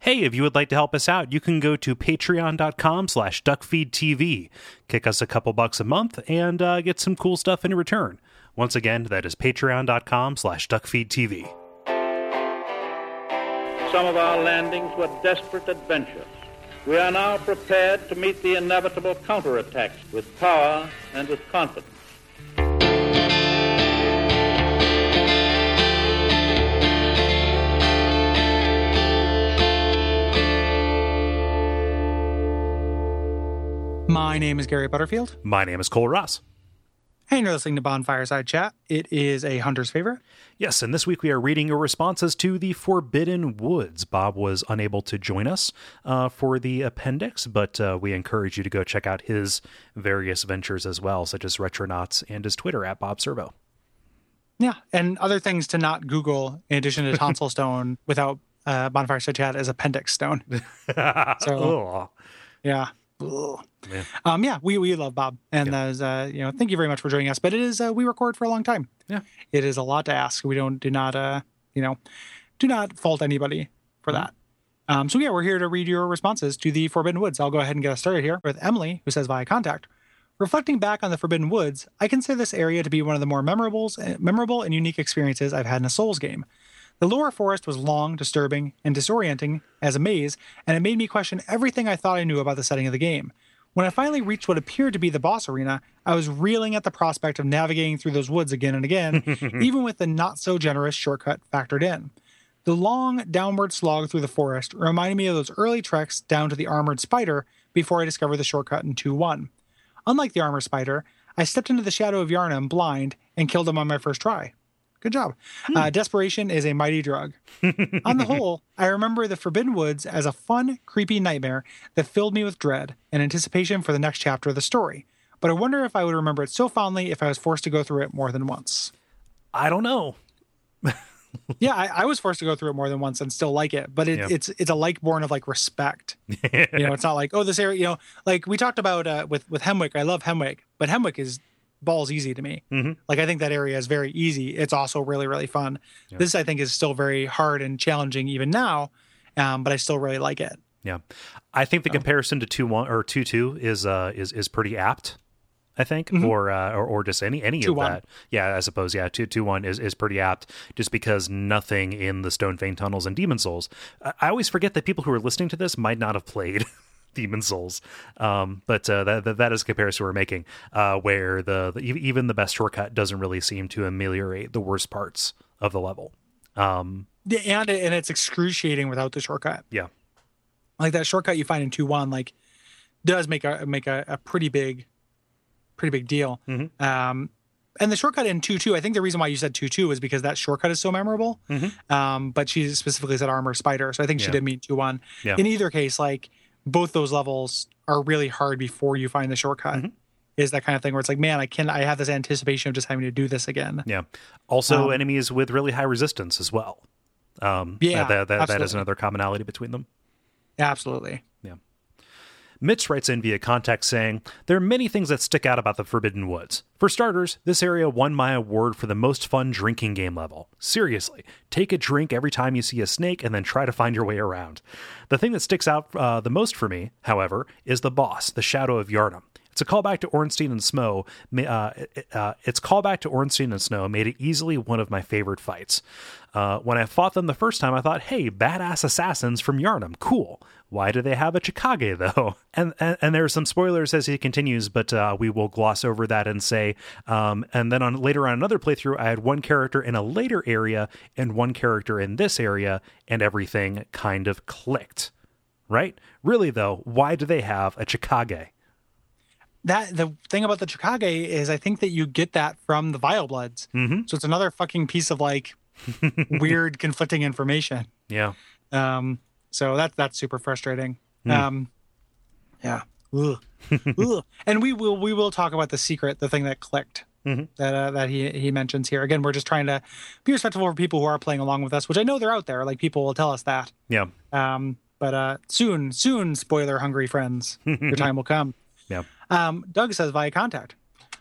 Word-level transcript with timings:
Hey, 0.00 0.20
if 0.20 0.34
you 0.34 0.42
would 0.42 0.54
like 0.54 0.68
to 0.68 0.74
help 0.74 0.94
us 0.94 1.08
out, 1.08 1.32
you 1.32 1.40
can 1.40 1.58
go 1.58 1.74
to 1.76 1.96
patreon.com 1.96 3.08
slash 3.08 3.42
duckfeedtv. 3.42 4.48
Kick 4.88 5.06
us 5.06 5.20
a 5.20 5.26
couple 5.26 5.52
bucks 5.52 5.80
a 5.80 5.84
month 5.84 6.20
and 6.28 6.62
uh, 6.62 6.80
get 6.80 7.00
some 7.00 7.16
cool 7.16 7.36
stuff 7.36 7.64
in 7.64 7.74
return. 7.74 8.20
Once 8.54 8.76
again, 8.76 9.04
that 9.04 9.26
is 9.26 9.34
patreon.com 9.34 10.36
slash 10.36 10.68
duckfeedtv. 10.68 11.42
Some 13.92 14.06
of 14.06 14.16
our 14.16 14.42
landings 14.42 14.92
were 14.96 15.10
desperate 15.22 15.68
adventures. 15.68 16.26
We 16.86 16.98
are 16.98 17.10
now 17.10 17.38
prepared 17.38 18.08
to 18.08 18.14
meet 18.14 18.42
the 18.42 18.54
inevitable 18.54 19.14
counterattacks 19.16 20.12
with 20.12 20.38
power 20.38 20.88
and 21.14 21.28
with 21.28 21.40
confidence. 21.50 21.95
My 34.16 34.38
name 34.38 34.58
is 34.58 34.66
Gary 34.66 34.88
Butterfield. 34.88 35.36
My 35.42 35.66
name 35.66 35.78
is 35.78 35.90
Kole 35.90 36.08
Ross. 36.08 36.40
And 37.30 37.44
you're 37.44 37.52
listening 37.52 37.76
to 37.76 37.82
Bonfireside 37.82 38.46
Chat. 38.46 38.72
It 38.88 39.12
is 39.12 39.44
a 39.44 39.58
hunter's 39.58 39.90
favorite. 39.90 40.20
Yes, 40.56 40.82
and 40.82 40.94
this 40.94 41.06
week 41.06 41.22
we 41.22 41.30
are 41.30 41.38
reading 41.38 41.68
your 41.68 41.76
responses 41.76 42.34
to 42.36 42.58
the 42.58 42.72
Forbidden 42.72 43.58
Woods. 43.58 44.06
Bob 44.06 44.34
was 44.34 44.64
unable 44.70 45.02
to 45.02 45.18
join 45.18 45.46
us 45.46 45.70
uh, 46.06 46.30
for 46.30 46.58
the 46.58 46.80
appendix, 46.80 47.46
but 47.46 47.78
uh, 47.78 47.98
we 48.00 48.14
encourage 48.14 48.56
you 48.56 48.64
to 48.64 48.70
go 48.70 48.82
check 48.82 49.06
out 49.06 49.20
his 49.20 49.60
various 49.94 50.44
ventures 50.44 50.86
as 50.86 50.98
well, 50.98 51.26
such 51.26 51.44
as 51.44 51.58
Retronauts 51.58 52.24
and 52.26 52.44
his 52.44 52.56
Twitter 52.56 52.86
at 52.86 52.98
Bob 52.98 53.20
Servo. 53.20 53.52
Yeah, 54.58 54.76
and 54.94 55.18
other 55.18 55.38
things 55.38 55.66
to 55.66 55.78
not 55.78 56.06
Google 56.06 56.62
in 56.70 56.78
addition 56.78 57.04
to 57.04 57.18
Tonsil 57.18 57.50
Stone 57.50 57.98
without 58.06 58.38
uh, 58.64 58.88
Bonfireside 58.88 59.36
Chat 59.36 59.56
as 59.56 59.68
Appendix 59.68 60.14
Stone. 60.14 60.42
So. 61.40 61.90
Ugh. 61.90 62.08
Yeah. 62.62 62.88
Um, 63.20 64.42
yeah, 64.44 64.58
we, 64.62 64.78
we 64.78 64.94
love 64.96 65.14
Bob, 65.14 65.38
and 65.52 65.68
Yeah. 65.72 65.86
is, 65.86 66.02
uh, 66.02 66.30
you 66.32 66.40
know, 66.40 66.50
thank 66.50 66.70
you 66.70 66.76
very 66.76 66.88
much 66.88 67.00
for 67.00 67.08
joining 67.08 67.28
us. 67.28 67.38
But 67.38 67.54
it 67.54 67.60
is 67.60 67.80
uh, 67.80 67.92
we 67.92 68.04
record 68.04 68.36
for 68.36 68.44
a 68.44 68.48
long 68.48 68.62
time. 68.64 68.88
Yeah. 69.08 69.20
it 69.52 69.64
is 69.64 69.76
a 69.76 69.82
lot 69.82 70.04
to 70.06 70.14
ask. 70.14 70.44
We 70.44 70.56
don't 70.56 70.78
do 70.78 70.90
not 70.90 71.14
uh, 71.14 71.40
you 71.74 71.82
know, 71.82 71.96
do 72.58 72.66
not 72.66 72.98
fault 72.98 73.22
anybody 73.22 73.68
for 74.02 74.12
Mm-hmm. 74.12 74.22
that. 74.22 74.34
Um, 74.88 75.08
so 75.08 75.18
yeah, 75.18 75.30
we're 75.30 75.42
here 75.42 75.58
to 75.58 75.66
read 75.66 75.88
your 75.88 76.06
responses 76.06 76.56
to 76.58 76.70
the 76.70 76.86
Forbidden 76.88 77.20
Woods. 77.20 77.40
I'll 77.40 77.50
go 77.50 77.58
ahead 77.58 77.74
and 77.74 77.82
get 77.82 77.90
us 77.92 78.00
started 78.00 78.22
here 78.22 78.38
with 78.44 78.56
Emily, 78.62 79.02
who 79.04 79.10
says 79.10 79.26
via 79.26 79.44
contact. 79.44 79.88
Reflecting 80.38 80.78
back 80.78 81.02
on 81.02 81.10
the 81.10 81.16
Forbidden 81.18 81.48
Woods, 81.48 81.88
I 81.98 82.06
consider 82.08 82.36
this 82.36 82.54
area 82.54 82.82
to 82.84 82.90
be 82.90 83.02
one 83.02 83.14
of 83.16 83.20
the 83.20 83.26
more 83.26 83.42
memorable, 83.42 83.90
memorable 84.18 84.62
and 84.62 84.72
unique 84.74 84.98
experiences 84.98 85.52
I've 85.52 85.66
had 85.66 85.80
in 85.82 85.86
a 85.86 85.90
Souls 85.90 86.18
game. 86.20 86.44
The 86.98 87.08
lower 87.08 87.30
forest 87.30 87.66
was 87.66 87.76
long, 87.76 88.16
disturbing, 88.16 88.72
and 88.82 88.96
disorienting 88.96 89.60
as 89.82 89.96
a 89.96 89.98
maze, 89.98 90.36
and 90.66 90.76
it 90.76 90.80
made 90.80 90.96
me 90.96 91.06
question 91.06 91.42
everything 91.46 91.86
I 91.86 91.96
thought 91.96 92.16
I 92.16 92.24
knew 92.24 92.40
about 92.40 92.56
the 92.56 92.64
setting 92.64 92.86
of 92.86 92.92
the 92.92 92.98
game. 92.98 93.32
When 93.74 93.84
I 93.84 93.90
finally 93.90 94.22
reached 94.22 94.48
what 94.48 94.56
appeared 94.56 94.94
to 94.94 94.98
be 94.98 95.10
the 95.10 95.20
boss 95.20 95.46
arena, 95.50 95.82
I 96.06 96.14
was 96.14 96.30
reeling 96.30 96.74
at 96.74 96.84
the 96.84 96.90
prospect 96.90 97.38
of 97.38 97.44
navigating 97.44 97.98
through 97.98 98.12
those 98.12 98.30
woods 98.30 98.50
again 98.50 98.74
and 98.74 98.86
again, 98.86 99.22
even 99.60 99.82
with 99.82 99.98
the 99.98 100.06
not 100.06 100.38
so 100.38 100.56
generous 100.56 100.94
shortcut 100.94 101.40
factored 101.52 101.82
in. 101.82 102.10
The 102.64 102.74
long 102.74 103.18
downward 103.30 103.74
slog 103.74 104.08
through 104.08 104.22
the 104.22 104.28
forest 104.28 104.72
reminded 104.72 105.16
me 105.16 105.26
of 105.26 105.36
those 105.36 105.52
early 105.58 105.82
treks 105.82 106.22
down 106.22 106.48
to 106.48 106.56
the 106.56 106.66
armored 106.66 107.00
spider 107.00 107.44
before 107.74 108.00
I 108.00 108.06
discovered 108.06 108.38
the 108.38 108.44
shortcut 108.44 108.84
in 108.84 108.94
2 108.94 109.14
1. 109.14 109.50
Unlike 110.06 110.32
the 110.32 110.40
armored 110.40 110.62
spider, 110.62 111.04
I 111.36 111.44
stepped 111.44 111.68
into 111.68 111.82
the 111.82 111.90
shadow 111.90 112.20
of 112.22 112.30
Yharnam 112.30 112.70
blind 112.70 113.16
and 113.36 113.50
killed 113.50 113.68
him 113.68 113.76
on 113.76 113.86
my 113.86 113.98
first 113.98 114.22
try. 114.22 114.54
Good 115.06 115.12
job. 115.12 115.36
Uh, 115.72 115.88
desperation 115.88 116.50
is 116.50 116.66
a 116.66 116.72
mighty 116.72 117.00
drug. 117.00 117.34
on 118.04 118.16
the 118.18 118.24
whole, 118.24 118.62
I 118.76 118.86
remember 118.86 119.28
the 119.28 119.36
Forbidden 119.36 119.72
Woods 119.72 120.04
as 120.04 120.26
a 120.26 120.32
fun, 120.32 120.80
creepy 120.84 121.20
nightmare 121.20 121.62
that 121.94 122.08
filled 122.08 122.34
me 122.34 122.42
with 122.42 122.58
dread 122.58 122.96
and 123.12 123.22
anticipation 123.22 123.82
for 123.82 123.92
the 123.92 124.00
next 124.00 124.18
chapter 124.18 124.48
of 124.48 124.56
the 124.56 124.60
story. 124.60 125.06
But 125.40 125.52
I 125.52 125.54
wonder 125.54 125.84
if 125.84 125.94
I 125.94 126.02
would 126.02 126.16
remember 126.16 126.42
it 126.42 126.50
so 126.50 126.68
fondly 126.68 127.12
if 127.12 127.22
I 127.22 127.28
was 127.28 127.38
forced 127.38 127.62
to 127.62 127.70
go 127.70 127.84
through 127.84 128.02
it 128.02 128.12
more 128.14 128.32
than 128.32 128.48
once. 128.48 128.90
I 129.54 129.70
don't 129.70 129.84
know. 129.84 130.16
yeah, 131.60 131.76
I, 131.76 131.86
I 131.98 132.04
was 132.04 132.18
forced 132.18 132.40
to 132.40 132.44
go 132.44 132.56
through 132.56 132.70
it 132.70 132.74
more 132.74 132.88
than 132.88 132.98
once 132.98 133.20
and 133.20 133.32
still 133.32 133.52
like 133.52 133.74
it, 133.74 133.94
but 133.94 134.08
it, 134.08 134.18
Yeah. 134.18 134.26
it's 134.28 134.48
it's 134.58 134.70
a 134.70 134.74
like 134.74 135.00
born 135.02 135.22
of 135.22 135.30
like 135.30 135.46
respect. 135.46 136.16
you 136.28 136.34
know, 136.84 136.92
it's 136.94 137.04
not 137.04 137.12
like 137.12 137.30
oh 137.32 137.44
this 137.44 137.60
area, 137.60 137.78
you 137.78 137.84
know, 137.84 137.98
like 138.24 138.48
we 138.48 138.56
talked 138.56 138.80
about 138.80 139.06
uh, 139.06 139.24
with 139.30 139.48
with 139.48 139.62
Hemwick. 139.62 139.94
I 139.94 140.02
love 140.02 140.24
Hemwick, 140.24 140.64
but 140.78 140.88
Hemwick 140.88 141.16
is 141.20 141.38
balls 141.82 142.10
easy 142.10 142.34
to 142.34 142.42
me. 142.42 142.62
Mhm. 142.72 142.96
Like 143.08 143.18
I 143.18 143.26
think 143.26 143.40
that 143.40 143.52
area 143.52 143.76
is 143.78 143.86
very 143.86 144.10
easy. 144.12 144.56
It's 144.56 144.72
also 144.72 145.00
really 145.00 145.26
really 145.26 145.46
fun. 145.46 145.78
This 146.10 146.34
I 146.34 146.42
think 146.42 146.60
is 146.60 146.72
still 146.72 146.94
very 146.94 147.26
hard 147.26 147.62
and 147.62 147.78
challenging 147.78 148.28
even 148.28 148.50
now, 148.50 148.90
um, 149.36 149.62
but 149.64 149.72
I 149.72 149.76
still 149.76 149.98
really 149.98 150.18
like 150.18 150.40
it. 150.40 150.58
Yeah, 150.82 150.98
I 151.52 151.64
think 151.64 151.82
the 151.82 151.90
comparison 151.90 152.38
to 152.40 152.46
two 152.46 152.66
one 152.66 152.88
or 152.88 153.02
two 153.02 153.24
two 153.24 153.58
is 153.60 153.84
uh 153.84 154.12
is 154.14 154.32
is 154.32 154.48
pretty 154.48 154.76
apt. 154.76 155.18
I 155.78 155.84
think, 155.84 156.10
or, 156.10 156.48
uh, 156.50 156.72
or 156.72 156.86
or 156.86 157.04
just 157.04 157.22
any 157.22 157.42
any 157.42 157.58
of 157.58 157.74
2-1. 157.74 157.76
that. 157.86 158.04
Yeah, 158.30 158.56
I 158.56 158.60
suppose. 158.60 158.94
Yeah, 158.94 159.08
two 159.10 159.26
two 159.26 159.44
one 159.44 159.62
is 159.66 159.78
is 159.78 159.92
pretty 159.92 160.18
apt, 160.18 160.50
just 160.74 160.90
because 160.90 161.28
nothing 161.28 161.92
in 161.92 162.22
the 162.22 162.30
Stone 162.30 162.56
Fang 162.56 162.76
tunnels 162.76 163.04
and 163.04 163.14
Demon 163.14 163.36
Souls. 163.36 163.68
I, 164.02 164.14
I 164.22 164.28
always 164.30 164.48
forget 164.48 164.72
that 164.72 164.86
people 164.86 165.04
who 165.04 165.12
are 165.12 165.20
listening 165.20 165.50
to 165.50 165.56
this 165.56 165.76
might 165.76 165.98
not 165.98 166.14
have 166.14 166.24
played. 166.24 166.64
Demon 167.16 167.42
Souls, 167.42 167.80
um, 168.18 168.62
but 168.66 168.88
uh, 168.88 169.02
that, 169.04 169.36
that 169.38 169.52
is 169.52 169.62
a 169.62 169.64
comparison 169.64 170.04
we're 170.06 170.12
making, 170.12 170.44
uh, 170.72 170.96
where 170.98 171.42
the, 171.42 171.72
the 171.74 171.80
even 171.82 172.28
the 172.28 172.34
best 172.34 172.54
shortcut 172.54 172.94
doesn't 172.94 173.18
really 173.18 173.40
seem 173.40 173.66
to 173.70 173.84
ameliorate 173.84 174.52
the 174.52 174.60
worst 174.60 174.90
parts 174.90 175.34
of 175.60 175.72
the 175.72 175.80
level. 175.80 176.12
Um, 176.54 177.08
Yeah, 177.24 177.60
and 177.62 177.68
and 177.70 177.92
it's 177.94 178.08
excruciating 178.10 178.88
without 178.88 179.12
the 179.12 179.20
shortcut. 179.20 179.64
yeah, 179.70 179.88
Like 180.78 180.92
that 180.92 181.06
shortcut 181.06 181.36
you 181.36 181.44
find 181.44 181.62
in 181.62 181.70
two 181.70 181.86
one, 181.86 182.10
like 182.10 182.32
does 183.04 183.26
make 183.28 183.44
a 183.44 183.64
make 183.66 183.86
a, 183.86 184.04
a 184.06 184.16
pretty 184.18 184.48
big, 184.48 184.86
pretty 185.76 185.90
big 185.96 186.06
deal. 186.08 186.40
Mhm. 186.48 186.70
Um, 186.80 187.30
and 187.78 187.92
the 187.92 187.96
shortcut 187.96 188.24
in 188.26 188.40
two 188.40 188.58
two, 188.58 188.74
I 188.74 188.80
think 188.80 188.94
the 188.94 189.02
reason 189.02 189.20
why 189.20 189.26
you 189.26 189.36
said 189.36 189.54
two 189.54 189.68
two 189.68 189.90
is 189.90 190.00
because 190.00 190.22
that 190.22 190.38
shortcut 190.38 190.70
is 190.70 190.80
so 190.80 190.90
memorable. 190.90 191.40
Mhm. 191.50 191.90
Um, 191.90 192.30
but 192.30 192.48
she 192.48 192.68
specifically 192.74 193.18
said 193.18 193.28
armor 193.28 193.52
spider, 193.54 193.92
so 193.92 194.02
I 194.02 194.06
think 194.06 194.20
she 194.20 194.26
Yeah. 194.26 194.32
did 194.32 194.44
mean 194.44 194.60
two 194.60 194.76
one. 194.76 195.00
Yeah. 195.22 195.36
In 195.38 195.46
either 195.46 195.68
case, 195.70 195.98
like 195.98 196.30
both 196.66 196.92
those 196.92 197.12
levels 197.12 197.68
are 197.88 198.02
really 198.02 198.28
hard 198.28 198.58
before 198.58 198.96
you 198.96 199.08
find 199.08 199.30
the 199.30 199.36
shortcut. 199.36 199.76
Mm-hmm. 199.76 199.88
Is 200.36 200.50
that 200.50 200.64
kind 200.64 200.76
of 200.76 200.82
thing 200.82 200.92
where 200.92 201.00
it's 201.00 201.08
like, 201.08 201.18
man, 201.18 201.40
I 201.40 201.46
can 201.46 201.70
I 201.70 201.82
have 201.82 201.96
this 201.96 202.10
anticipation 202.10 202.68
of 202.68 202.74
just 202.74 202.88
having 202.88 203.04
to 203.04 203.10
do 203.10 203.26
this 203.26 203.48
again. 203.48 203.82
Yeah. 203.86 204.02
Also, 204.48 204.88
Um, 204.88 204.92
enemies 204.92 205.32
with 205.32 205.50
really 205.50 205.72
high 205.72 205.84
resistance 205.84 206.40
as 206.40 206.52
well. 206.52 206.82
Um, 207.40 207.78
Yeah, 207.80 208.04
that, 208.04 208.28
that, 208.28 208.48
that 208.48 208.60
is 208.60 208.74
another 208.74 208.94
commonality 208.94 209.44
between 209.44 209.70
them. 209.70 209.86
Absolutely. 210.58 211.22
Mitch 212.60 212.88
writes 212.88 213.08
in 213.08 213.22
via 213.22 213.38
context 213.38 213.90
saying, 213.90 214.22
There 214.46 214.56
are 214.56 214.60
many 214.60 214.88
things 214.88 215.08
that 215.08 215.20
stick 215.20 215.44
out 215.46 215.58
about 215.58 215.76
the 215.76 215.84
Forbidden 215.84 216.28
Woods. 216.28 216.62
For 216.78 216.88
starters, 216.88 217.38
this 217.44 217.62
area 217.62 217.88
won 217.88 218.14
my 218.14 218.32
award 218.32 218.76
for 218.76 218.86
the 218.86 218.94
most 218.94 219.26
fun 219.26 219.50
drinking 219.50 219.94
game 219.94 220.14
level. 220.14 220.48
Seriously, 220.58 221.24
take 221.50 221.72
a 221.72 221.78
drink 221.78 222.12
every 222.12 222.30
time 222.30 222.54
you 222.54 222.62
see 222.62 222.80
a 222.80 222.86
snake 222.86 223.22
and 223.24 223.34
then 223.34 223.42
try 223.42 223.66
to 223.66 223.72
find 223.72 223.94
your 223.94 224.04
way 224.04 224.18
around. 224.18 224.62
The 225.08 225.18
thing 225.18 225.32
that 225.32 225.40
sticks 225.40 225.68
out 225.68 225.94
uh, 225.94 226.20
the 226.20 226.30
most 226.30 226.56
for 226.56 226.68
me, 226.68 226.90
however, 227.02 227.46
is 227.64 227.80
the 227.80 227.90
boss, 227.90 228.30
the 228.30 228.42
Shadow 228.42 228.78
of 228.78 228.88
Yharnam. 228.88 229.22
It's 229.56 229.62
a 229.62 229.64
callback 229.64 230.00
to 230.00 230.08
Ornstein 230.08 230.52
and 230.52 230.60
Smough. 230.60 231.06
Uh, 231.34 231.70
uh, 232.12 232.34
its 232.44 232.60
callback 232.60 233.00
to 233.00 233.08
Ornstein 233.08 233.52
and 233.52 233.60
Smough 233.62 233.90
made 233.90 234.06
it 234.06 234.16
easily 234.18 234.58
one 234.58 234.80
of 234.80 234.90
my 234.90 235.00
favorite 235.00 235.40
fights. 235.40 235.80
Uh, 236.34 236.58
when 236.58 236.76
I 236.76 236.84
fought 236.84 237.14
them 237.14 237.24
the 237.24 237.32
first 237.32 237.58
time, 237.62 237.72
I 237.72 237.80
thought, 237.80 238.02
"Hey, 238.02 238.28
badass 238.28 238.84
assassins 238.84 239.40
from 239.40 239.58
Yharnam, 239.58 239.98
cool. 239.98 240.42
Why 240.68 240.92
do 240.92 241.00
they 241.00 241.14
have 241.14 241.34
a 241.34 241.40
Chikage 241.40 241.96
though?" 242.14 242.36
And 242.52 242.74
and, 242.78 242.98
and 243.00 243.14
there 243.14 243.24
are 243.24 243.30
some 243.30 243.46
spoilers 243.46 243.94
as 243.94 244.04
he 244.04 244.18
continues, 244.18 244.68
but 244.68 244.92
uh, 244.92 245.16
we 245.18 245.30
will 245.30 245.48
gloss 245.48 245.86
over 245.86 246.06
that 246.06 246.26
and 246.26 246.42
say. 246.42 246.74
Um, 247.06 247.46
and 247.54 247.72
then 247.72 247.80
on 247.80 247.94
later 247.94 248.28
on 248.28 248.34
another 248.34 248.58
playthrough, 248.58 249.00
I 249.00 249.04
had 249.08 249.20
one 249.20 249.40
character 249.40 249.80
in 249.80 249.94
a 249.94 250.02
later 250.02 250.44
area 250.46 250.90
and 251.16 251.32
one 251.32 251.54
character 251.54 251.98
in 251.98 252.16
this 252.16 252.38
area, 252.38 252.82
and 253.08 253.22
everything 253.22 253.86
kind 253.92 254.28
of 254.28 254.44
clicked. 254.44 255.12
Right? 255.66 255.98
Really 256.22 256.50
though, 256.50 256.82
why 256.84 257.16
do 257.16 257.24
they 257.24 257.40
have 257.40 257.74
a 257.78 257.86
Chikage? 257.86 258.48
That 259.66 259.94
the 259.96 260.14
thing 260.28 260.42
about 260.44 260.58
the 260.58 260.66
Chikage 260.66 261.28
is 261.28 261.50
I 261.50 261.56
think 261.58 261.80
that 261.80 261.90
you 261.90 262.06
get 262.06 262.32
that 262.32 262.56
from 262.66 262.92
the 262.92 262.98
Vile 262.98 263.26
Bloods. 263.28 263.68
Mm-hmm. 263.74 264.02
So 264.06 264.14
it's 264.14 264.24
another 264.24 264.50
fucking 264.50 264.86
piece 264.86 265.10
of 265.10 265.20
like 265.20 265.54
weird 266.30 266.78
conflicting 266.78 267.22
information. 267.22 267.86
Yeah. 268.08 268.32
Um, 268.72 269.18
so 269.50 269.76
that's 269.76 269.94
that's 269.94 270.18
super 270.18 270.38
frustrating. 270.38 270.98
Hmm. 271.24 271.30
Um, 271.30 271.68
yeah. 272.64 272.82
Ugh. 273.16 273.42
Ugh. 273.98 274.24
And 274.46 274.62
we 274.62 274.72
will 274.72 274.96
we 274.96 275.12
will 275.12 275.30
talk 275.30 275.52
about 275.52 275.68
the 275.70 275.78
secret, 275.78 276.18
the 276.18 276.28
thing 276.28 276.44
that 276.44 276.60
clicked 276.60 277.04
Mhm. 277.24 277.48
that 277.56 277.74
uh, 277.74 277.90
that 277.90 278.08
he 278.08 278.30
he 278.30 278.50
mentions 278.52 278.88
here. 278.88 279.02
Again, 279.02 279.20
we're 279.22 279.32
just 279.32 279.48
trying 279.48 279.66
to 279.66 279.82
be 280.24 280.30
respectful 280.32 280.62
for 280.62 280.72
people 280.74 281.00
who 281.00 281.06
are 281.06 281.18
playing 281.18 281.40
along 281.40 281.62
with 281.62 281.74
us, 281.74 281.88
which 281.88 281.98
I 281.98 282.04
know 282.04 282.20
they're 282.20 282.32
out 282.32 282.46
there. 282.46 282.64
Like 282.64 282.78
people 282.78 283.04
will 283.04 283.14
tell 283.14 283.32
us 283.32 283.42
that. 283.42 283.72
Yeah. 283.88 284.06
Um, 284.32 284.76
but 285.00 285.12
uh, 285.12 285.36
soon, 285.48 285.90
soon, 285.90 286.36
spoiler 286.36 286.78
hungry 286.78 287.08
friends, 287.08 287.58
your 287.64 287.96
time 287.96 288.14
will 288.14 288.22
come. 288.24 288.54
Yeah. 288.88 289.02
Um, 289.30 289.64
Doug 289.70 289.94
says 289.94 290.10
via 290.10 290.30
contact. 290.30 290.76